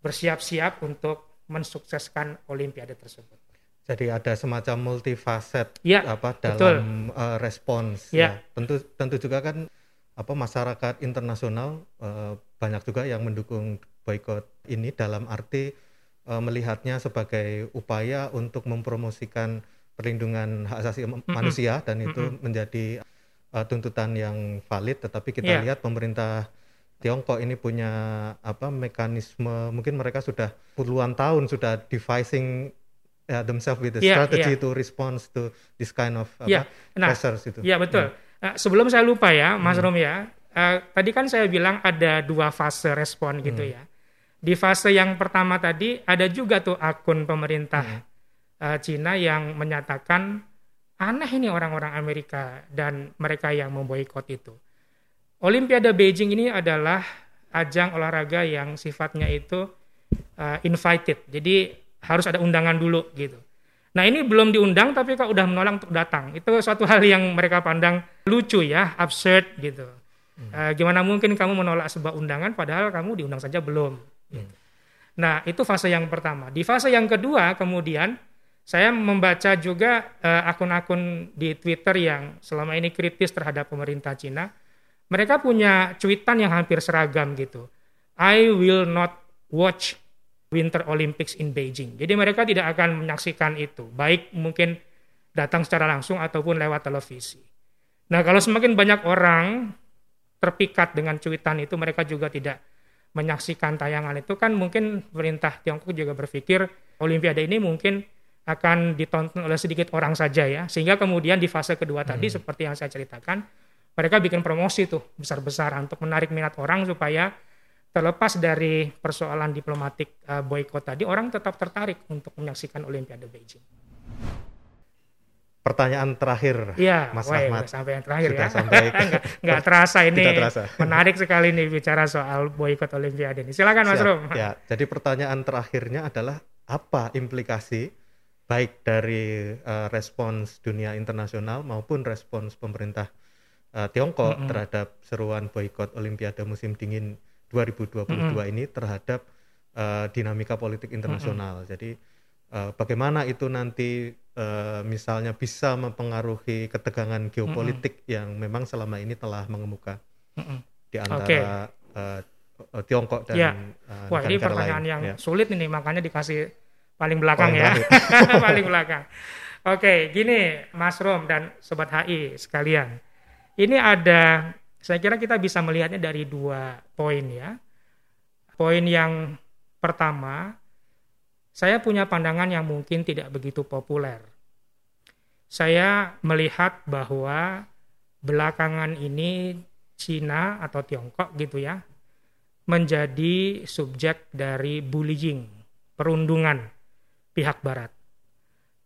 bersiap-siap 0.00 0.80
untuk 0.80 1.44
mensukseskan 1.52 2.48
Olimpiade 2.48 2.96
tersebut. 2.96 3.36
Jadi 3.84 4.08
ada 4.08 4.32
semacam 4.32 4.96
multifaset 4.96 5.76
ya, 5.84 6.00
apa 6.08 6.32
dalam 6.40 7.12
uh, 7.12 7.36
respons. 7.36 8.08
Ya. 8.16 8.40
ya. 8.40 8.40
Tentu 8.56 8.80
tentu 8.96 9.20
juga 9.20 9.44
kan 9.44 9.68
apa 10.16 10.32
masyarakat 10.32 11.04
internasional 11.04 11.84
uh, 12.00 12.40
banyak 12.56 12.80
juga 12.88 13.04
yang 13.04 13.20
mendukung 13.20 13.76
boykot 14.04 14.44
ini 14.68 14.92
dalam 14.92 15.26
arti 15.26 15.72
uh, 16.28 16.40
melihatnya 16.40 17.00
sebagai 17.00 17.72
upaya 17.72 18.28
untuk 18.32 18.68
mempromosikan 18.68 19.64
perlindungan 19.94 20.68
hak 20.68 20.78
asasi 20.84 21.06
mm 21.06 21.24
-hmm. 21.24 21.32
manusia 21.32 21.80
dan 21.82 22.04
itu 22.04 22.20
mm 22.20 22.30
-hmm. 22.30 22.40
menjadi 22.42 22.84
uh, 23.54 23.64
tuntutan 23.64 24.12
yang 24.14 24.60
valid. 24.66 25.00
Tetapi 25.00 25.30
kita 25.32 25.52
ya. 25.58 25.60
lihat 25.62 25.80
pemerintah 25.80 26.50
Tiongkok 27.02 27.36
ini 27.42 27.52
punya 27.58 27.92
apa 28.40 28.72
mekanisme 28.72 29.68
mungkin 29.74 30.00
mereka 30.00 30.24
sudah 30.24 30.56
puluhan 30.72 31.12
tahun 31.12 31.52
sudah 31.52 31.84
devising 31.84 32.72
yeah, 33.28 33.44
themselves 33.44 33.80
with 33.82 33.98
the 33.98 34.02
yeah, 34.02 34.16
strategy 34.16 34.56
yeah. 34.56 34.62
to 34.62 34.68
respond 34.72 35.20
to 35.36 35.52
this 35.76 35.92
kind 35.92 36.16
of 36.16 36.32
yeah. 36.48 36.64
apa, 36.64 36.96
nah, 36.96 37.08
pressures 37.12 37.44
itu. 37.44 37.60
Iya 37.60 37.76
betul. 37.76 38.08
Hmm. 38.08 38.40
Nah, 38.40 38.52
sebelum 38.56 38.86
saya 38.88 39.04
lupa 39.04 39.32
ya, 39.32 39.56
Mas 39.56 39.76
hmm. 39.76 39.84
Rom 39.84 39.96
ya, 39.96 40.28
uh, 40.56 40.76
tadi 40.96 41.10
kan 41.12 41.28
saya 41.28 41.44
bilang 41.48 41.80
ada 41.84 42.20
dua 42.24 42.48
fase 42.52 42.92
respon 42.92 43.40
gitu 43.44 43.64
hmm. 43.64 43.72
ya. 43.72 43.82
Di 44.44 44.52
fase 44.60 44.92
yang 44.92 45.16
pertama 45.16 45.56
tadi 45.56 45.96
ada 46.04 46.28
juga 46.28 46.60
tuh 46.60 46.76
akun 46.76 47.24
pemerintah 47.24 47.80
hmm. 47.80 48.02
uh, 48.60 48.76
Cina 48.76 49.16
yang 49.16 49.56
menyatakan 49.56 50.44
aneh 51.00 51.30
ini 51.32 51.48
orang-orang 51.48 51.96
Amerika 51.96 52.60
dan 52.68 53.16
mereka 53.16 53.56
yang 53.56 53.72
memboikot 53.72 54.28
itu. 54.28 54.52
Olimpiade 55.40 55.88
Beijing 55.96 56.36
ini 56.36 56.52
adalah 56.52 57.00
ajang 57.56 57.96
olahraga 57.96 58.44
yang 58.44 58.76
sifatnya 58.76 59.32
itu 59.32 59.64
uh, 60.36 60.58
invited. 60.60 61.24
Jadi 61.32 61.72
harus 62.04 62.28
ada 62.28 62.36
undangan 62.36 62.76
dulu 62.76 63.16
gitu. 63.16 63.40
Nah 63.96 64.04
ini 64.04 64.28
belum 64.28 64.52
diundang 64.52 64.92
tapi 64.92 65.16
kok 65.16 65.32
udah 65.32 65.48
menolak 65.48 65.80
untuk 65.80 65.92
datang. 65.96 66.36
Itu 66.36 66.52
suatu 66.60 66.84
hal 66.84 67.00
yang 67.00 67.32
mereka 67.32 67.64
pandang 67.64 68.04
lucu 68.28 68.60
ya, 68.60 68.92
absurd 69.00 69.56
gitu. 69.56 69.88
Hmm. 70.36 70.50
Uh, 70.52 70.72
gimana 70.76 71.00
mungkin 71.00 71.32
kamu 71.32 71.64
menolak 71.64 71.88
sebuah 71.88 72.12
undangan 72.12 72.52
padahal 72.52 72.92
kamu 72.92 73.24
diundang 73.24 73.40
saja 73.40 73.64
belum. 73.64 74.13
Hmm. 74.32 74.48
Nah 75.20 75.42
itu 75.44 75.62
fase 75.66 75.90
yang 75.90 76.06
pertama. 76.06 76.48
Di 76.48 76.62
fase 76.62 76.92
yang 76.92 77.08
kedua 77.08 77.56
kemudian 77.58 78.16
saya 78.64 78.88
membaca 78.88 79.52
juga 79.60 80.16
uh, 80.24 80.48
akun-akun 80.48 81.34
di 81.36 81.52
Twitter 81.60 82.00
yang 82.00 82.40
selama 82.40 82.72
ini 82.80 82.88
kritis 82.88 83.28
terhadap 83.30 83.68
pemerintah 83.68 84.16
Cina. 84.16 84.48
Mereka 85.12 85.44
punya 85.44 85.92
cuitan 86.00 86.40
yang 86.40 86.52
hampir 86.56 86.80
seragam 86.80 87.36
gitu. 87.36 87.68
I 88.16 88.48
will 88.48 88.88
not 88.88 89.20
watch 89.52 90.00
Winter 90.54 90.86
Olympics 90.86 91.34
in 91.36 91.50
Beijing. 91.50 91.98
Jadi 91.98 92.14
mereka 92.14 92.46
tidak 92.46 92.72
akan 92.72 93.04
menyaksikan 93.04 93.58
itu, 93.58 93.90
baik 93.90 94.30
mungkin 94.32 94.78
datang 95.34 95.66
secara 95.66 95.90
langsung 95.90 96.22
ataupun 96.22 96.56
lewat 96.56 96.86
televisi. 96.86 97.42
Nah, 98.14 98.22
kalau 98.22 98.38
semakin 98.38 98.78
banyak 98.78 99.02
orang 99.02 99.74
terpikat 100.38 100.94
dengan 100.94 101.18
cuitan 101.18 101.58
itu, 101.58 101.74
mereka 101.74 102.06
juga 102.06 102.30
tidak 102.30 102.62
menyaksikan 103.14 103.78
tayangan 103.78 104.18
itu 104.18 104.34
kan 104.34 104.52
mungkin 104.52 105.06
pemerintah 105.10 105.62
Tiongkok 105.62 105.94
juga 105.94 106.12
berpikir 106.12 106.66
Olimpiade 106.98 107.42
ini 107.46 107.58
mungkin 107.58 108.02
akan 108.44 108.94
ditonton 108.94 109.48
oleh 109.48 109.56
sedikit 109.56 109.90
orang 109.96 110.12
saja 110.12 110.44
ya. 110.44 110.62
Sehingga 110.68 111.00
kemudian 111.00 111.40
di 111.40 111.48
fase 111.48 111.74
kedua 111.80 112.04
tadi 112.04 112.28
hmm. 112.28 112.34
seperti 112.38 112.62
yang 112.68 112.76
saya 112.76 112.92
ceritakan, 112.92 113.40
mereka 113.94 114.16
bikin 114.20 114.44
promosi 114.44 114.84
tuh 114.90 115.14
besar-besaran 115.16 115.86
untuk 115.88 116.02
menarik 116.04 116.30
minat 116.34 116.58
orang 116.60 116.84
supaya 116.84 117.32
terlepas 117.94 118.42
dari 118.42 118.90
persoalan 118.90 119.54
diplomatik 119.54 120.26
uh, 120.26 120.42
boykot 120.42 120.82
tadi, 120.82 121.06
orang 121.06 121.30
tetap 121.30 121.54
tertarik 121.54 122.02
untuk 122.10 122.34
menyaksikan 122.34 122.82
Olimpiade 122.82 123.30
Beijing. 123.30 123.62
Pertanyaan 125.64 126.20
terakhir, 126.20 126.76
Iya, 126.76 127.08
Mas 127.16 127.24
wah, 127.24 127.40
Ahmad. 127.40 127.64
sampai 127.64 127.96
yang 127.96 128.04
terakhir 128.04 128.30
Sudah 128.36 128.44
ya. 128.44 128.52
sampai 128.52 128.82
nggak, 129.08 129.22
nggak 129.40 129.60
terasa 129.64 129.98
ini. 130.04 130.20
Tidak 130.20 130.36
terasa. 130.36 130.62
Menarik 130.76 131.16
sekali 131.16 131.48
nih 131.56 131.66
bicara 131.72 132.04
soal 132.04 132.52
boykot 132.52 132.92
Olimpiade 132.92 133.40
ini. 133.42 133.56
Silakan 133.56 133.88
Mas 133.88 133.96
Siap. 133.96 134.06
Rum. 134.06 134.20
Ya, 134.36 134.60
jadi 134.68 134.84
pertanyaan 134.84 135.40
terakhirnya 135.40 136.04
adalah 136.04 136.44
apa 136.68 137.08
implikasi 137.16 137.96
baik 138.44 138.84
dari 138.84 139.56
eh, 139.56 139.86
respons 139.88 140.60
dunia 140.60 140.92
internasional 140.94 141.64
maupun 141.64 142.04
respons 142.04 142.60
pemerintah 142.60 143.08
eh, 143.72 143.88
Tiongkok 143.88 144.36
Mm-mm. 144.36 144.48
terhadap 144.52 145.00
seruan 145.00 145.48
boykot 145.48 145.96
Olimpiade 145.96 146.44
musim 146.44 146.76
dingin 146.76 147.16
2022 147.48 148.04
ini 148.52 148.68
terhadap 148.68 149.24
eh, 149.72 150.06
dinamika 150.12 150.60
politik 150.60 150.92
internasional. 150.92 151.64
Jadi 151.64 151.96
eh, 152.52 152.70
bagaimana 152.76 153.24
itu 153.24 153.48
nanti 153.48 154.12
eh, 154.34 154.80
misalnya 154.84 155.32
bisa 155.34 155.74
mempengaruhi 155.78 156.66
ketegangan 156.70 157.30
geopolitik 157.30 158.02
yang 158.06 158.34
memang 158.38 158.66
selama 158.66 158.98
ini 158.98 159.14
telah 159.14 159.46
mengemuka 159.50 159.98
Mm-mm. 160.36 160.58
di 160.90 160.98
antara 160.98 161.70
eh, 161.94 162.20
Tiongkok 162.86 163.26
dan 163.26 163.34
Ya. 163.34 163.50
eh, 163.90 164.08
Wah, 164.10 164.22
ini 164.26 164.36
pertanyaan 164.38 164.84
lain. 164.84 164.92
yang 164.92 165.02
Ya. 165.02 165.14
sulit 165.18 165.50
ini, 165.50 165.66
makanya 165.66 165.98
dikasih 165.98 166.50
paling 166.94 167.18
belakang 167.18 167.50
Paling 167.50 167.62
ya. 167.62 167.72
paling 168.46 168.64
belakang. 168.66 169.02
Oke, 169.64 170.12
gini 170.12 170.60
Mas 170.76 171.00
Rom 171.02 171.24
dan 171.26 171.50
Sobat 171.58 171.90
HI 171.90 172.36
sekalian. 172.38 173.00
Ini 173.58 173.76
ada, 173.80 174.54
saya 174.78 174.98
kira 175.02 175.16
kita 175.18 175.38
bisa 175.40 175.62
melihatnya 175.64 175.98
dari 175.98 176.26
dua 176.28 176.78
poin 176.94 177.24
ya. 177.26 177.58
Poin 178.54 178.84
yang 178.86 179.34
pertama, 179.82 180.54
saya 181.54 181.78
punya 181.78 182.10
pandangan 182.10 182.50
yang 182.50 182.66
mungkin 182.66 183.06
tidak 183.06 183.30
begitu 183.30 183.62
populer. 183.62 184.18
Saya 185.46 186.18
melihat 186.26 186.82
bahwa 186.82 187.62
belakangan 188.26 188.98
ini 188.98 189.62
Cina 189.94 190.58
atau 190.58 190.82
Tiongkok 190.82 191.30
gitu 191.38 191.62
ya, 191.62 191.78
menjadi 192.66 193.62
subjek 193.70 194.34
dari 194.34 194.82
bullying, 194.82 195.46
perundungan 195.94 196.58
pihak 197.30 197.62
barat. 197.62 197.94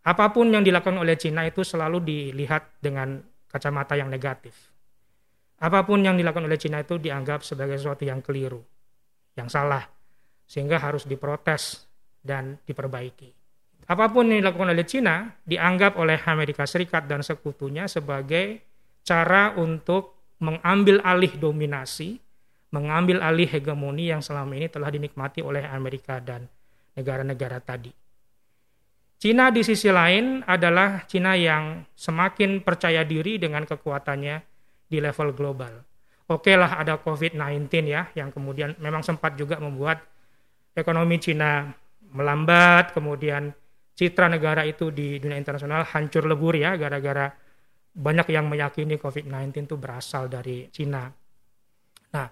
Apa 0.05 0.29
pun 0.29 0.53
yang 0.53 0.61
dilakukan 0.61 1.01
oleh 1.01 1.17
Cina 1.17 1.49
itu 1.49 1.65
selalu 1.65 2.05
dilihat 2.05 2.77
dengan 2.77 3.17
kacamata 3.49 3.97
yang 3.97 4.13
negatif. 4.13 4.53
Apa 5.57 5.89
pun 5.89 6.05
yang 6.05 6.13
dilakukan 6.13 6.45
oleh 6.45 6.61
Cina 6.61 6.85
itu 6.85 7.01
dianggap 7.01 7.41
sebagai 7.41 7.81
sesuatu 7.81 8.05
yang 8.05 8.21
keliru, 8.21 8.61
yang 9.33 9.49
salah, 9.49 9.89
sehingga 10.45 10.77
harus 10.77 11.09
diprotes 11.09 11.88
dan 12.23 12.59
diperbaiki. 12.67 13.35
Apa 13.89 14.05
pun 14.13 14.29
yang 14.29 14.45
dilakukan 14.45 14.69
oleh 14.69 14.85
Cina 14.85 15.33
dianggap 15.49 15.97
oleh 15.97 16.21
Amerika 16.29 16.69
Serikat 16.69 17.09
dan 17.09 17.25
sekutunya 17.25 17.89
sebagai 17.89 18.61
cara 19.01 19.57
untuk 19.57 20.37
mengambil 20.37 21.01
alih 21.01 21.33
dominasi, 21.41 22.21
mengambil 22.69 23.25
alih 23.25 23.49
hegemoni 23.49 24.13
yang 24.13 24.21
selama 24.21 24.53
ini 24.53 24.69
telah 24.69 24.93
dinikmati 24.93 25.41
oleh 25.41 25.65
Amerika 25.65 26.21
dan 26.21 26.45
negara-negara 26.93 27.57
tadi. 27.65 27.89
Cina 29.19 29.51
di 29.51 29.65
sisi 29.67 29.91
lain 29.91 30.45
adalah 30.47 31.03
Cina 31.03 31.35
yang 31.35 31.83
semakin 31.91 32.63
percaya 32.63 33.03
diri 33.03 33.35
dengan 33.35 33.67
kekuatannya 33.67 34.39
di 34.87 34.97
level 35.03 35.35
global. 35.35 35.73
Oke 36.29 36.53
lah 36.53 36.77
ada 36.79 37.01
COVID-19 37.01 37.67
ya, 37.89 38.07
yang 38.15 38.29
kemudian 38.29 38.77
memang 38.79 39.01
sempat 39.01 39.33
juga 39.33 39.57
membuat 39.59 40.05
ekonomi 40.77 41.17
Cina 41.19 41.67
melambat, 42.13 42.91
kemudian 42.95 43.53
citra 43.93 44.31
negara 44.31 44.63
itu 44.63 44.89
di 44.89 45.19
dunia 45.19 45.35
internasional 45.35 45.83
hancur 45.83 46.23
lebur 46.25 46.55
ya, 46.55 46.79
gara-gara 46.79 47.29
banyak 47.93 48.27
yang 48.31 48.47
meyakini 48.47 48.95
COVID-19 48.95 49.65
itu 49.65 49.75
berasal 49.75 50.31
dari 50.31 50.69
Cina. 50.71 51.09
Nah, 52.15 52.27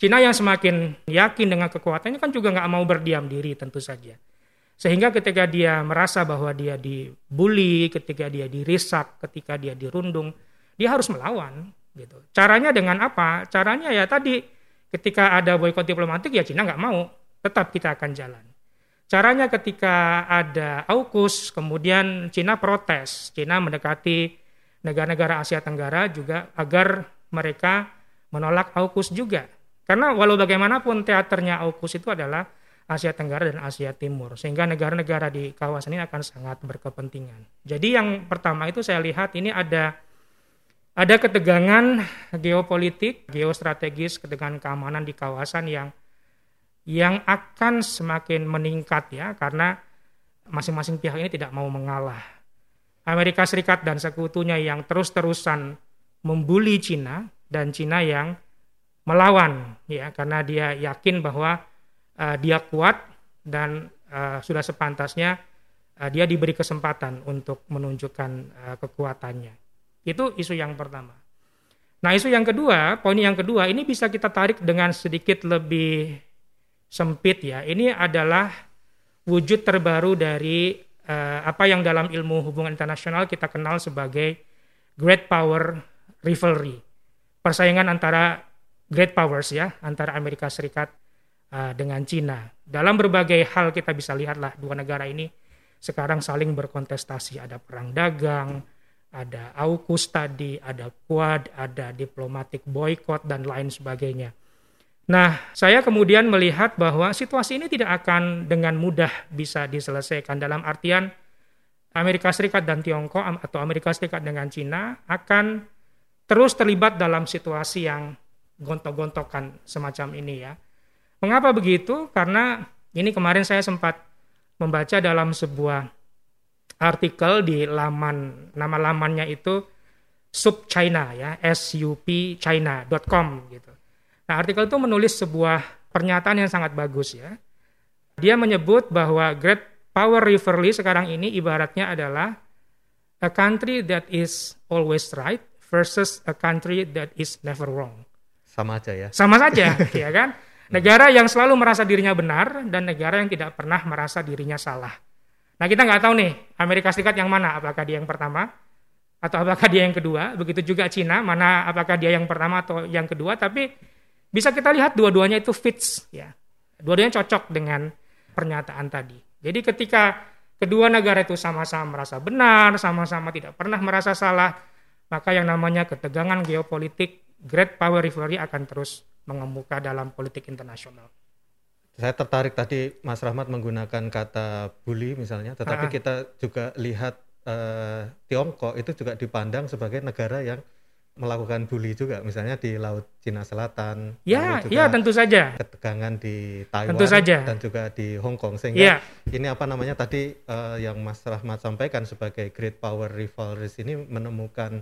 Cina 0.00 0.16
yang 0.16 0.32
semakin 0.32 0.96
yakin 1.04 1.46
dengan 1.50 1.68
kekuatannya 1.68 2.16
kan 2.16 2.32
juga 2.32 2.54
nggak 2.56 2.70
mau 2.72 2.82
berdiam 2.88 3.28
diri 3.28 3.52
tentu 3.52 3.84
saja. 3.84 4.16
Sehingga 4.80 5.12
ketika 5.12 5.44
dia 5.44 5.84
merasa 5.84 6.24
bahwa 6.24 6.56
dia 6.56 6.80
dibully, 6.80 7.92
ketika 7.92 8.32
dia 8.32 8.48
dirisak, 8.48 9.20
ketika 9.20 9.60
dia 9.60 9.76
dirundung, 9.76 10.32
dia 10.80 10.88
harus 10.88 11.12
melawan. 11.12 11.68
Gitu. 11.92 12.16
Caranya 12.32 12.72
dengan 12.72 12.96
apa? 13.04 13.44
Caranya 13.44 13.92
ya 13.92 14.08
tadi 14.08 14.40
ketika 14.88 15.36
ada 15.36 15.60
boykot 15.60 15.84
diplomatik 15.84 16.32
ya 16.32 16.48
Cina 16.48 16.64
nggak 16.64 16.80
mau, 16.80 17.12
tetap 17.44 17.68
kita 17.68 17.92
akan 17.92 18.10
jalan. 18.16 18.44
Caranya 19.10 19.50
ketika 19.50 20.22
ada 20.30 20.86
AUKUS, 20.86 21.50
kemudian 21.50 22.30
Cina 22.30 22.62
protes, 22.62 23.34
Cina 23.34 23.58
mendekati 23.58 24.38
negara-negara 24.86 25.42
Asia 25.42 25.58
Tenggara 25.58 26.06
juga 26.06 26.54
agar 26.54 27.10
mereka 27.34 27.90
menolak 28.30 28.70
AUKUS 28.70 29.10
juga. 29.10 29.50
Karena 29.82 30.14
walau 30.14 30.38
bagaimanapun 30.38 31.02
teaternya 31.02 31.58
AUKUS 31.58 31.98
itu 31.98 32.14
adalah 32.14 32.46
Asia 32.86 33.10
Tenggara 33.10 33.50
dan 33.50 33.58
Asia 33.58 33.90
Timur, 33.90 34.38
sehingga 34.38 34.62
negara-negara 34.70 35.26
di 35.26 35.58
kawasan 35.58 35.98
ini 35.98 36.06
akan 36.06 36.22
sangat 36.22 36.62
berkepentingan. 36.62 37.66
Jadi 37.66 37.98
yang 37.98 38.30
pertama 38.30 38.70
itu 38.70 38.78
saya 38.78 39.02
lihat 39.02 39.34
ini 39.34 39.50
ada 39.50 39.98
ada 40.94 41.14
ketegangan 41.18 42.02
geopolitik, 42.38 43.26
geostrategis, 43.26 44.22
ketegangan 44.22 44.62
keamanan 44.62 45.02
di 45.02 45.14
kawasan 45.18 45.66
yang 45.66 45.90
yang 46.88 47.20
akan 47.28 47.84
semakin 47.84 48.48
meningkat 48.48 49.12
ya 49.12 49.36
karena 49.36 49.76
masing-masing 50.48 50.98
pihak 50.98 51.16
ini 51.20 51.30
tidak 51.30 51.52
mau 51.54 51.68
mengalah. 51.70 52.20
Amerika 53.06 53.44
Serikat 53.48 53.82
dan 53.82 53.96
sekutunya 53.96 54.60
yang 54.60 54.84
terus-terusan 54.84 55.76
membuli 56.26 56.76
Cina 56.82 57.24
dan 57.48 57.72
Cina 57.72 58.04
yang 58.04 58.36
melawan 59.08 59.80
ya 59.88 60.12
karena 60.12 60.44
dia 60.44 60.76
yakin 60.76 61.24
bahwa 61.24 61.64
uh, 62.20 62.36
dia 62.36 62.60
kuat 62.60 63.00
dan 63.40 63.88
uh, 64.12 64.38
sudah 64.44 64.60
sepantasnya 64.60 65.40
uh, 65.96 66.10
dia 66.12 66.28
diberi 66.28 66.52
kesempatan 66.52 67.24
untuk 67.24 67.64
menunjukkan 67.72 68.30
uh, 68.68 68.76
kekuatannya. 68.76 69.54
Itu 70.04 70.36
isu 70.36 70.52
yang 70.56 70.76
pertama. 70.76 71.16
Nah, 72.00 72.16
isu 72.16 72.32
yang 72.32 72.48
kedua, 72.48 72.96
poin 73.04 73.16
yang 73.16 73.36
kedua 73.36 73.68
ini 73.68 73.84
bisa 73.84 74.08
kita 74.08 74.32
tarik 74.32 74.64
dengan 74.64 74.88
sedikit 74.96 75.44
lebih 75.44 76.16
sempit 76.90 77.46
ya. 77.46 77.62
Ini 77.62 77.94
adalah 77.94 78.50
wujud 79.24 79.62
terbaru 79.62 80.18
dari 80.18 80.74
uh, 81.06 81.40
apa 81.46 81.70
yang 81.70 81.86
dalam 81.86 82.10
ilmu 82.10 82.42
hubungan 82.50 82.74
internasional 82.74 83.30
kita 83.30 83.46
kenal 83.46 83.78
sebagai 83.78 84.42
great 84.98 85.30
power 85.30 85.78
rivalry. 86.26 86.82
Persaingan 87.40 87.86
antara 87.86 88.42
great 88.90 89.14
powers 89.14 89.54
ya, 89.54 89.70
antara 89.80 90.18
Amerika 90.18 90.50
Serikat 90.50 90.90
uh, 91.54 91.72
dengan 91.72 92.02
Cina. 92.02 92.50
Dalam 92.60 92.98
berbagai 92.98 93.46
hal 93.54 93.70
kita 93.70 93.94
bisa 93.94 94.12
lihatlah 94.12 94.58
dua 94.58 94.74
negara 94.74 95.06
ini 95.06 95.30
sekarang 95.80 96.20
saling 96.20 96.52
berkontestasi, 96.52 97.40
ada 97.40 97.56
perang 97.56 97.96
dagang, 97.96 98.60
ada 99.10 99.56
AUKUS 99.56 100.12
tadi, 100.12 100.60
ada 100.60 100.92
Quad, 100.92 101.48
ada 101.56 101.90
diplomatic 101.96 102.62
boycott 102.68 103.24
dan 103.24 103.48
lain 103.48 103.72
sebagainya. 103.72 104.36
Nah, 105.10 105.42
saya 105.50 105.82
kemudian 105.82 106.30
melihat 106.30 106.78
bahwa 106.78 107.10
situasi 107.10 107.58
ini 107.58 107.66
tidak 107.66 108.06
akan 108.06 108.46
dengan 108.46 108.78
mudah 108.78 109.10
bisa 109.26 109.66
diselesaikan 109.66 110.38
dalam 110.38 110.62
artian 110.62 111.10
Amerika 111.98 112.30
Serikat 112.30 112.62
dan 112.62 112.78
Tiongkok 112.78 113.26
atau 113.42 113.58
Amerika 113.58 113.90
Serikat 113.90 114.22
dengan 114.22 114.46
Cina 114.46 114.94
akan 115.10 115.66
terus 116.30 116.54
terlibat 116.54 116.94
dalam 116.94 117.26
situasi 117.26 117.90
yang 117.90 118.14
gontok-gontokan 118.62 119.58
semacam 119.66 120.14
ini 120.14 120.46
ya. 120.46 120.54
Mengapa 121.18 121.50
begitu? 121.50 122.06
Karena 122.14 122.62
ini 122.94 123.10
kemarin 123.10 123.42
saya 123.42 123.66
sempat 123.66 123.98
membaca 124.62 125.02
dalam 125.02 125.34
sebuah 125.34 125.90
artikel 126.78 127.42
di 127.42 127.66
laman 127.66 128.54
nama 128.54 128.78
lamannya 128.78 129.26
itu 129.26 129.58
Sub 130.30 130.70
China 130.70 131.10
ya, 131.18 131.34
supchina.com 131.42 133.26
gitu. 133.50 133.69
Nah, 134.30 134.38
artikel 134.38 134.70
itu 134.70 134.78
menulis 134.78 135.18
sebuah 135.18 135.90
pernyataan 135.90 136.38
yang 136.38 136.46
sangat 136.46 136.70
bagus 136.70 137.18
ya. 137.18 137.34
Dia 138.22 138.38
menyebut 138.38 138.86
bahwa 138.86 139.34
Great 139.34 139.58
Power 139.90 140.22
Rivalry 140.22 140.70
sekarang 140.70 141.10
ini 141.10 141.34
ibaratnya 141.34 141.90
adalah 141.90 142.38
a 143.18 143.26
country 143.26 143.82
that 143.82 144.06
is 144.06 144.54
always 144.70 145.10
right 145.18 145.42
versus 145.66 146.22
a 146.30 146.34
country 146.38 146.86
that 146.94 147.10
is 147.18 147.42
never 147.42 147.66
wrong. 147.66 148.06
Sama 148.46 148.78
aja 148.78 148.94
ya. 148.94 149.10
Sama 149.10 149.34
saja, 149.34 149.74
ya 150.06 150.14
kan? 150.14 150.38
Negara 150.70 151.10
yang 151.10 151.26
selalu 151.26 151.58
merasa 151.58 151.82
dirinya 151.82 152.14
benar 152.14 152.62
dan 152.70 152.86
negara 152.86 153.18
yang 153.18 153.26
tidak 153.26 153.58
pernah 153.58 153.82
merasa 153.82 154.22
dirinya 154.22 154.54
salah. 154.54 154.94
Nah 155.58 155.66
kita 155.66 155.82
nggak 155.82 156.06
tahu 156.06 156.14
nih 156.14 156.54
Amerika 156.62 156.94
Serikat 156.94 157.18
yang 157.18 157.26
mana, 157.26 157.58
apakah 157.58 157.82
dia 157.82 157.98
yang 157.98 158.06
pertama 158.06 158.46
atau 159.18 159.42
apakah 159.42 159.66
dia 159.66 159.90
yang 159.90 159.94
kedua. 159.98 160.38
Begitu 160.38 160.70
juga 160.70 160.86
Cina, 160.86 161.18
mana 161.18 161.66
apakah 161.66 161.98
dia 161.98 162.14
yang 162.14 162.30
pertama 162.30 162.62
atau 162.62 162.86
yang 162.86 163.10
kedua. 163.10 163.34
Tapi 163.34 163.90
bisa 164.30 164.54
kita 164.54 164.70
lihat 164.70 164.94
dua-duanya 164.94 165.42
itu 165.42 165.50
fits, 165.50 166.06
ya. 166.14 166.30
Dua-duanya 166.80 167.20
cocok 167.20 167.50
dengan 167.50 167.90
pernyataan 168.32 168.86
tadi. 168.88 169.18
Jadi 169.42 169.58
ketika 169.60 170.16
kedua 170.56 170.86
negara 170.88 171.26
itu 171.26 171.34
sama-sama 171.34 171.98
merasa 171.98 172.22
benar, 172.22 172.78
sama-sama 172.78 173.34
tidak 173.34 173.58
pernah 173.58 173.82
merasa 173.82 174.14
salah, 174.14 174.54
maka 175.10 175.34
yang 175.34 175.50
namanya 175.50 175.84
ketegangan 175.84 176.46
geopolitik, 176.46 177.26
great 177.42 177.76
power 177.76 178.00
rivalry 178.00 178.38
akan 178.38 178.64
terus 178.64 179.02
mengemuka 179.26 179.82
dalam 179.82 180.14
politik 180.14 180.46
internasional. 180.48 181.10
Saya 181.98 182.16
tertarik 182.16 182.56
tadi 182.56 182.96
Mas 183.04 183.20
Rahmat 183.20 183.52
menggunakan 183.52 184.08
kata 184.08 184.72
bully 184.86 185.18
misalnya, 185.18 185.52
tetapi 185.52 185.86
ah. 185.88 185.92
kita 185.92 186.14
juga 186.40 186.72
lihat 186.80 187.20
uh, 187.44 188.08
Tiongkok 188.30 188.78
itu 188.80 188.96
juga 188.96 189.18
dipandang 189.18 189.68
sebagai 189.68 190.00
negara 190.00 190.40
yang 190.40 190.64
melakukan 191.20 191.68
bully 191.68 191.92
juga 191.92 192.24
misalnya 192.24 192.56
di 192.56 192.80
laut 192.80 193.04
Cina 193.20 193.44
Selatan 193.44 194.16
ya 194.24 194.64
ya 194.72 194.88
tentu 194.88 195.12
saja 195.12 195.52
ketegangan 195.60 196.16
di 196.16 196.64
Taiwan 196.72 196.96
tentu 196.96 197.04
saja. 197.04 197.36
dan 197.44 197.60
juga 197.60 197.92
di 197.92 198.16
Hong 198.16 198.40
Kong 198.40 198.56
sehingga 198.56 198.80
ya. 198.80 198.96
ini 199.28 199.46
apa 199.52 199.68
namanya 199.68 199.92
tadi 199.92 200.32
uh, 200.48 200.80
yang 200.80 200.96
Mas 201.04 201.20
Rahmat 201.20 201.60
sampaikan 201.60 202.08
sebagai 202.08 202.48
great 202.56 202.80
power 202.80 203.12
rivalries 203.12 203.76
ini 203.76 204.00
menemukan 204.00 204.80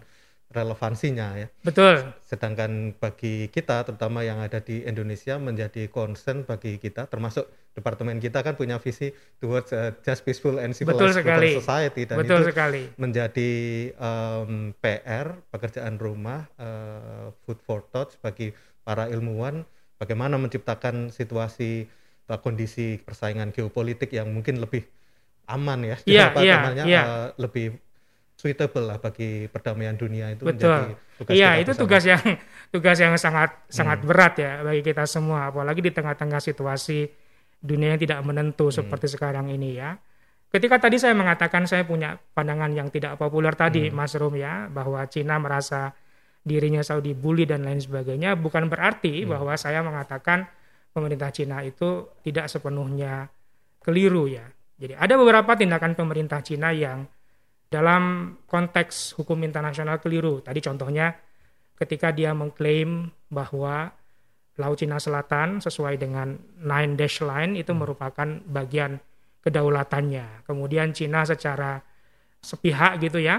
relevansinya 0.48 1.37
ya. 1.37 1.48
Betul. 1.61 2.08
Sedangkan 2.24 2.96
bagi 2.96 3.52
kita 3.52 3.84
terutama 3.84 4.24
yang 4.24 4.40
ada 4.40 4.64
di 4.64 4.80
Indonesia 4.80 5.37
menjadi 5.37 5.92
concern 5.92 6.48
bagi 6.48 6.80
kita 6.80 7.04
termasuk 7.04 7.44
departemen 7.76 8.18
kita 8.18 8.40
kan 8.42 8.56
punya 8.56 8.80
visi 8.80 9.12
towards 9.38 9.70
uh, 9.70 9.94
just 10.02 10.24
peaceful 10.24 10.56
and 10.58 10.74
civilized 10.74 11.20
society 11.62 12.08
dan 12.08 12.18
Betul 12.18 12.42
itu 12.42 12.50
sekali. 12.50 12.82
menjadi 12.98 13.50
um, 14.00 14.74
PR 14.80 15.38
pekerjaan 15.52 16.00
rumah 16.00 16.48
uh, 16.58 17.30
food 17.44 17.61
for 17.62 17.84
thought 17.92 18.16
bagi 18.24 18.50
para 18.82 19.06
ilmuwan 19.06 19.62
bagaimana 20.00 20.40
menciptakan 20.40 21.14
situasi 21.14 21.87
uh, 22.32 22.38
kondisi 22.40 22.98
persaingan 22.98 23.54
geopolitik 23.54 24.11
yang 24.16 24.32
mungkin 24.32 24.58
lebih 24.58 24.88
aman 25.48 25.80
ya, 25.80 25.96
yeah, 26.04 26.28
yeah, 26.40 26.58
namanya 26.61 26.84
yeah. 26.84 27.04
Uh, 27.04 27.28
lebih 27.40 27.78
suitable 28.38 28.87
lah 28.87 29.03
bagi 29.03 29.51
perdamaian 29.51 29.98
dunia 29.98 30.31
itu 30.31 30.46
Betul. 30.46 30.70
menjadi 30.70 30.94
tugas 31.18 31.35
Iya, 31.35 31.51
itu 31.59 31.74
bersama. 31.74 31.83
tugas 31.83 32.05
yang 32.07 32.22
tugas 32.74 32.98
yang 33.03 33.14
sangat 33.18 33.51
hmm. 33.51 33.74
sangat 33.74 33.98
berat 34.07 34.35
ya 34.38 34.53
bagi 34.62 34.83
kita 34.87 35.05
semua 35.11 35.51
apalagi 35.51 35.83
di 35.83 35.90
tengah-tengah 35.90 36.38
situasi 36.38 37.11
dunia 37.59 37.98
yang 37.98 38.01
tidak 38.01 38.22
menentu 38.22 38.70
hmm. 38.70 38.77
seperti 38.79 39.11
sekarang 39.11 39.51
ini 39.51 39.83
ya. 39.83 39.98
Ketika 40.48 40.81
tadi 40.81 40.96
saya 40.96 41.12
mengatakan 41.12 41.66
saya 41.66 41.85
punya 41.85 42.16
pandangan 42.33 42.72
yang 42.72 42.88
tidak 42.94 43.18
populer 43.18 43.53
tadi 43.59 43.90
hmm. 43.90 43.92
Mas 43.92 44.14
Rum 44.14 44.38
ya 44.38 44.70
bahwa 44.70 45.03
Cina 45.11 45.37
merasa 45.42 45.92
dirinya 46.46 46.81
Saudi 46.81 47.12
bully 47.12 47.44
dan 47.44 47.66
lain 47.66 47.83
sebagainya 47.83 48.38
bukan 48.38 48.70
berarti 48.70 49.27
hmm. 49.27 49.35
bahwa 49.35 49.59
saya 49.59 49.83
mengatakan 49.83 50.46
pemerintah 50.94 51.35
Cina 51.35 51.66
itu 51.66 52.07
tidak 52.22 52.46
sepenuhnya 52.46 53.27
keliru 53.83 54.31
ya. 54.31 54.46
Jadi 54.79 54.94
ada 54.94 55.18
beberapa 55.18 55.59
tindakan 55.59 55.98
pemerintah 55.98 56.38
Cina 56.38 56.70
yang 56.70 57.03
dalam 57.68 58.35
konteks 58.48 59.16
hukum 59.20 59.44
internasional 59.44 60.00
keliru. 60.00 60.40
Tadi 60.40 60.61
contohnya 60.64 61.12
ketika 61.76 62.11
dia 62.11 62.33
mengklaim 62.33 63.12
bahwa 63.28 63.92
Laut 64.59 64.74
Cina 64.74 64.98
Selatan 64.98 65.62
sesuai 65.62 66.02
dengan 66.02 66.35
Nine 66.59 66.98
Dash 66.98 67.22
Line 67.22 67.54
itu 67.54 67.70
hmm. 67.70 67.78
merupakan 67.78 68.28
bagian 68.42 68.98
kedaulatannya. 69.46 70.42
Kemudian 70.42 70.90
Cina 70.90 71.22
secara 71.22 71.78
sepihak 72.42 72.98
gitu 72.98 73.22
ya 73.22 73.38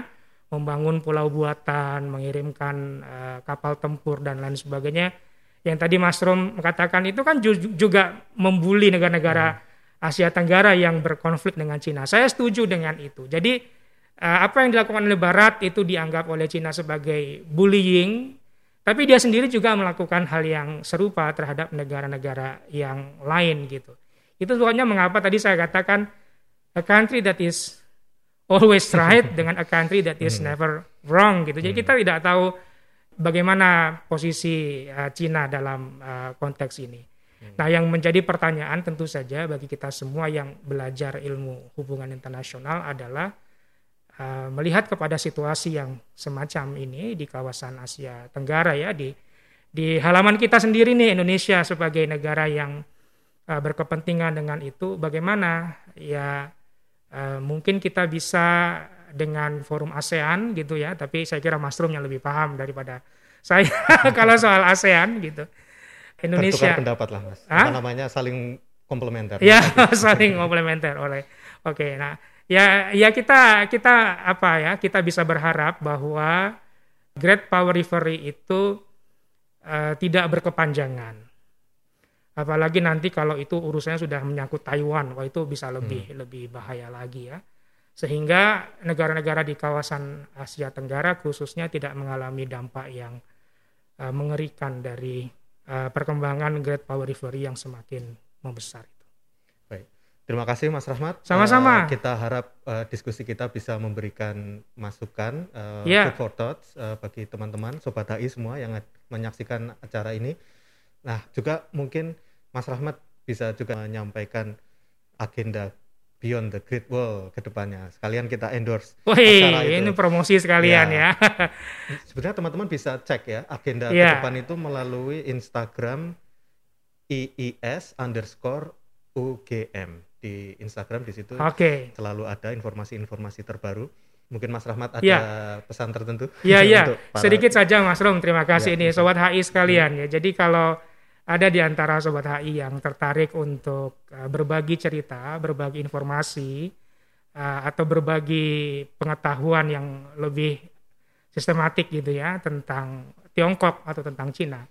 membangun 0.50 0.98
pulau 0.98 1.30
buatan, 1.30 2.10
mengirimkan 2.10 2.76
uh, 3.04 3.38
kapal 3.46 3.78
tempur 3.78 4.18
dan 4.24 4.42
lain 4.42 4.56
sebagainya. 4.58 5.14
Yang 5.60 5.76
tadi 5.76 5.96
Mas 6.00 6.18
Rom 6.24 6.56
katakan 6.58 7.04
itu 7.04 7.20
kan 7.20 7.38
juga 7.76 8.24
membuli 8.34 8.88
negara-negara 8.88 9.46
hmm. 9.60 10.00
Asia 10.00 10.32
Tenggara 10.32 10.72
yang 10.72 11.04
berkonflik 11.04 11.60
dengan 11.60 11.76
Cina. 11.76 12.08
Saya 12.08 12.24
setuju 12.32 12.64
dengan 12.64 12.96
itu. 12.96 13.28
Jadi 13.28 13.60
apa 14.20 14.60
yang 14.60 14.76
dilakukan 14.76 15.02
oleh 15.08 15.16
Barat 15.16 15.64
itu 15.64 15.80
dianggap 15.80 16.28
oleh 16.28 16.44
Cina 16.44 16.76
sebagai 16.76 17.40
bullying, 17.48 18.36
tapi 18.84 19.08
dia 19.08 19.16
sendiri 19.16 19.48
juga 19.48 19.72
melakukan 19.72 20.28
hal 20.28 20.44
yang 20.44 20.68
serupa 20.84 21.32
terhadap 21.32 21.72
negara-negara 21.72 22.64
yang 22.68 23.16
lain 23.24 23.64
gitu. 23.68 23.96
Itu 24.36 24.60
sebabnya 24.60 24.84
mengapa 24.84 25.20
tadi 25.24 25.40
saya 25.40 25.56
katakan 25.56 26.04
a 26.76 26.82
country 26.84 27.24
that 27.24 27.40
is 27.40 27.80
always 28.48 28.84
right 28.92 29.24
dengan 29.38 29.56
a 29.56 29.64
country 29.64 30.04
that 30.04 30.20
is 30.20 30.36
hmm. 30.36 30.52
never 30.52 30.84
wrong 31.08 31.48
gitu. 31.48 31.64
Jadi 31.64 31.74
kita 31.76 31.96
hmm. 31.96 32.00
tidak 32.04 32.18
tahu 32.20 32.52
bagaimana 33.16 34.00
posisi 34.04 34.84
uh, 34.88 35.08
Cina 35.16 35.48
dalam 35.48 35.96
uh, 36.00 36.30
konteks 36.36 36.76
ini. 36.84 37.00
Hmm. 37.40 37.56
Nah, 37.56 37.68
yang 37.72 37.88
menjadi 37.88 38.20
pertanyaan 38.20 38.84
tentu 38.84 39.08
saja 39.08 39.48
bagi 39.48 39.64
kita 39.64 39.88
semua 39.88 40.28
yang 40.28 40.60
belajar 40.60 41.20
ilmu 41.20 41.72
hubungan 41.80 42.12
internasional 42.12 42.84
adalah 42.84 43.32
Eh, 44.20 44.48
melihat 44.52 44.84
kepada 44.84 45.16
situasi 45.16 45.80
yang 45.80 45.96
semacam 46.12 46.76
ini 46.76 47.16
di 47.16 47.24
kawasan 47.24 47.80
Asia 47.80 48.28
Tenggara 48.28 48.76
ya 48.76 48.92
di 48.92 49.08
di 49.72 49.96
halaman 49.96 50.36
kita 50.36 50.60
sendiri 50.60 50.92
nih 50.92 51.16
Indonesia 51.16 51.64
sebagai 51.64 52.04
negara 52.04 52.44
yang 52.44 52.84
uh, 53.48 53.60
berkepentingan 53.64 54.36
dengan 54.36 54.60
itu 54.60 55.00
bagaimana? 55.00 55.72
Ya 55.96 56.52
uh, 57.16 57.40
mungkin 57.40 57.80
kita 57.80 58.04
bisa 58.12 58.76
dengan 59.08 59.64
forum 59.64 59.88
ASEAN 59.96 60.52
gitu 60.52 60.76
ya 60.76 60.92
tapi 61.00 61.24
saya 61.24 61.40
kira 61.40 61.56
Mas 61.56 61.80
Rum 61.80 61.96
yang 61.96 62.04
lebih 62.04 62.20
paham 62.20 62.60
daripada 62.60 63.00
saya 63.40 63.72
kalau 64.18 64.36
soal 64.36 64.68
ASEAN 64.68 65.16
gitu. 65.24 65.48
Indonesia. 66.20 66.76
Tertukar 66.76 66.84
pendapat 66.84 67.08
lah 67.08 67.20
Mas. 67.24 67.40
Apa 67.48 67.72
namanya 67.72 68.12
saling 68.12 68.60
komplementer. 68.84 69.40
Ya 69.40 69.64
saling 69.96 70.36
komplementer 70.36 71.00
oleh 71.00 71.24
oke 71.64 71.80
okay, 71.80 71.96
nah 71.96 72.20
ya 72.50 72.90
ya 72.90 73.14
kita 73.14 73.70
kita 73.70 74.26
apa 74.26 74.50
ya 74.58 74.72
kita 74.74 74.98
bisa 75.06 75.22
berharap 75.22 75.78
bahwa 75.78 76.58
Great 77.14 77.46
Power 77.46 77.74
Rivalry 77.74 78.26
itu 78.26 78.74
uh, 79.66 79.94
tidak 79.94 80.26
berkepanjangan. 80.38 81.30
Apalagi 82.34 82.80
nanti 82.80 83.10
kalau 83.10 83.36
itu 83.36 83.58
urusannya 83.58 84.00
sudah 84.00 84.22
menyangkut 84.22 84.64
Taiwan, 84.64 85.12
wah 85.18 85.26
itu 85.26 85.44
bisa 85.44 85.68
lebih 85.68 86.10
hmm. 86.10 86.16
lebih 86.24 86.44
bahaya 86.50 86.88
lagi 86.88 87.30
ya. 87.30 87.38
Sehingga 87.94 88.78
negara-negara 88.86 89.44
di 89.44 89.58
kawasan 89.58 90.24
Asia 90.38 90.72
Tenggara 90.72 91.20
khususnya 91.20 91.68
tidak 91.68 91.92
mengalami 91.92 92.48
dampak 92.48 92.86
yang 92.88 93.20
uh, 94.00 94.12
mengerikan 94.14 94.80
dari 94.80 95.28
uh, 95.68 95.92
perkembangan 95.92 96.64
Great 96.64 96.88
Power 96.88 97.04
Rivalry 97.04 97.44
yang 97.44 97.58
semakin 97.58 98.16
membesar. 98.40 98.88
Terima 100.30 100.46
kasih 100.46 100.70
Mas 100.70 100.86
Rahmat. 100.86 101.26
Sama-sama. 101.26 101.82
Uh, 101.82 101.90
kita 101.90 102.14
harap 102.14 102.54
uh, 102.62 102.86
diskusi 102.86 103.26
kita 103.26 103.50
bisa 103.50 103.74
memberikan 103.82 104.62
masukan 104.78 105.50
uh, 105.50 105.82
yeah. 105.82 106.06
food 106.06 106.14
for 106.22 106.30
thoughts 106.30 106.70
uh, 106.78 106.94
bagi 107.02 107.26
teman-teman 107.26 107.82
sobat 107.82 108.06
HI 108.14 108.30
semua 108.30 108.54
yang 108.54 108.78
menyaksikan 109.10 109.74
acara 109.82 110.14
ini. 110.14 110.38
Nah, 111.02 111.18
juga 111.34 111.66
mungkin 111.74 112.14
Mas 112.54 112.70
Rahmat 112.70 113.02
bisa 113.26 113.58
juga 113.58 113.82
menyampaikan 113.82 114.54
agenda 115.18 115.74
Beyond 116.22 116.54
the 116.54 116.62
Great 116.62 116.86
Wall 116.94 117.34
ke 117.34 117.42
depannya. 117.42 117.90
Sekalian 117.90 118.30
kita 118.30 118.54
endorse 118.54 118.94
Wih, 119.10 119.82
ini 119.82 119.90
promosi 119.98 120.38
sekalian 120.38 120.94
ya. 120.94 121.10
ya. 121.18 121.50
Sebenarnya 122.06 122.38
teman-teman 122.38 122.70
bisa 122.70 123.02
cek 123.02 123.26
ya 123.26 123.50
agenda 123.50 123.90
yeah. 123.90 124.14
ke 124.14 124.22
depan 124.22 124.46
itu 124.46 124.54
melalui 124.54 125.26
Instagram 125.26 126.14
IIS 127.10 127.98
underscore 127.98 128.78
UGM 129.18 130.06
di 130.20 130.54
Instagram 130.60 131.02
di 131.02 131.12
situ 131.16 131.34
okay. 131.40 131.96
selalu 131.96 132.28
ada 132.28 132.52
informasi-informasi 132.52 133.40
terbaru. 133.42 133.88
Mungkin 134.30 134.46
Mas 134.54 134.62
Rahmat 134.62 135.02
ada 135.02 135.02
ya. 135.02 135.18
pesan 135.66 135.90
tertentu? 135.90 136.30
Iya 136.46 136.62
iya. 136.62 136.82
Sedikit 137.18 137.50
saja 137.50 137.82
Mas 137.82 137.98
Rom. 137.98 138.22
Terima 138.22 138.46
kasih 138.46 138.78
ya, 138.78 138.78
ini 138.78 138.86
sobat 138.94 139.18
HI 139.18 139.42
sekalian 139.42 139.98
ya. 139.98 140.06
Jadi 140.06 140.30
kalau 140.38 140.78
ada 141.26 141.46
di 141.50 141.58
antara 141.58 141.98
sobat 141.98 142.38
HI 142.38 142.62
yang 142.62 142.78
tertarik 142.78 143.34
untuk 143.34 144.06
uh, 144.14 144.28
berbagi 144.30 144.78
cerita, 144.78 145.34
berbagi 145.42 145.82
informasi 145.82 146.70
uh, 147.34 147.60
atau 147.66 147.82
berbagi 147.82 148.86
pengetahuan 148.94 149.66
yang 149.66 149.86
lebih 150.14 150.62
sistematik 151.34 151.90
gitu 151.90 152.14
ya 152.14 152.38
tentang 152.38 153.10
Tiongkok 153.34 153.82
atau 153.82 154.02
tentang 154.02 154.30
Cina 154.30 154.62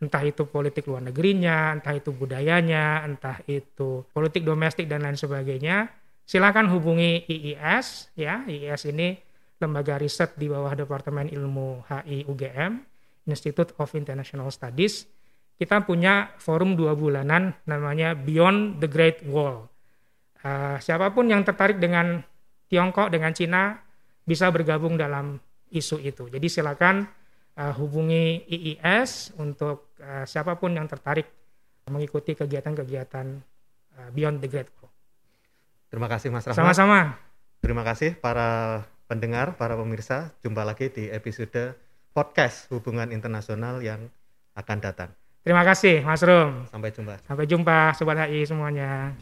entah 0.00 0.24
itu 0.24 0.48
politik 0.48 0.88
luar 0.88 1.04
negerinya, 1.04 1.76
entah 1.76 1.92
itu 1.92 2.10
budayanya, 2.10 3.04
entah 3.04 3.36
itu 3.44 4.08
politik 4.10 4.42
domestik 4.42 4.88
dan 4.88 5.04
lain 5.04 5.20
sebagainya, 5.20 5.92
silakan 6.24 6.72
hubungi 6.72 7.28
IIS 7.28 8.16
ya. 8.16 8.48
IIS 8.48 8.88
ini 8.88 9.20
lembaga 9.60 10.00
riset 10.00 10.40
di 10.40 10.48
bawah 10.48 10.72
Departemen 10.72 11.28
Ilmu 11.28 11.84
HI 11.84 12.24
UGM, 12.24 12.80
Institute 13.28 13.76
of 13.76 13.92
International 13.92 14.48
Studies. 14.48 15.04
Kita 15.60 15.84
punya 15.84 16.32
forum 16.40 16.72
dua 16.72 16.96
bulanan 16.96 17.52
namanya 17.68 18.16
Beyond 18.16 18.80
the 18.80 18.88
Great 18.88 19.20
Wall. 19.28 19.68
Uh, 20.40 20.80
siapa 20.80 21.12
pun 21.12 21.28
yang 21.28 21.44
tertarik 21.44 21.76
dengan 21.76 22.24
Tiongkok, 22.72 23.12
dengan 23.12 23.36
Cina, 23.36 23.76
bisa 24.24 24.48
bergabung 24.48 24.96
dalam 24.96 25.36
isu 25.68 26.00
itu. 26.00 26.32
Jadi 26.32 26.48
silakan 26.48 27.04
uh, 27.60 27.72
hubungi 27.76 28.48
IIS 28.48 29.36
untuk 29.36 29.92
uh, 30.00 30.24
siapa 30.24 30.56
pun 30.56 30.72
yang 30.72 30.88
tertarik 30.88 31.28
mengikuti 31.92 32.32
kegiatan-kegiatan 32.32 33.26
uh, 34.00 34.08
Beyond 34.16 34.40
the 34.40 34.48
Great 34.48 34.70
Wall. 34.80 34.88
Terima 35.92 36.08
kasih 36.08 36.32
Mas 36.32 36.46
Rahmat. 36.48 36.56
Sama-sama. 36.56 37.00
Terima 37.60 37.84
kasih 37.84 38.16
para 38.16 38.82
pendengar, 39.04 39.58
para 39.60 39.76
pemirsa. 39.76 40.32
Jumpa 40.40 40.64
lagi 40.64 40.88
di 40.88 41.12
episode 41.12 41.76
podcast 42.16 42.70
hubungan 42.72 43.12
internasional 43.12 43.84
yang 43.84 44.08
akan 44.56 44.78
datang. 44.80 45.10
Terima 45.42 45.66
kasih 45.66 46.04
Mas 46.06 46.22
Rum. 46.22 46.64
Sampai 46.70 46.94
jumpa. 46.94 47.14
Sampai 47.26 47.44
jumpa 47.48 47.96
Sobat 47.96 48.28
HI 48.28 48.46
semuanya. 48.46 49.12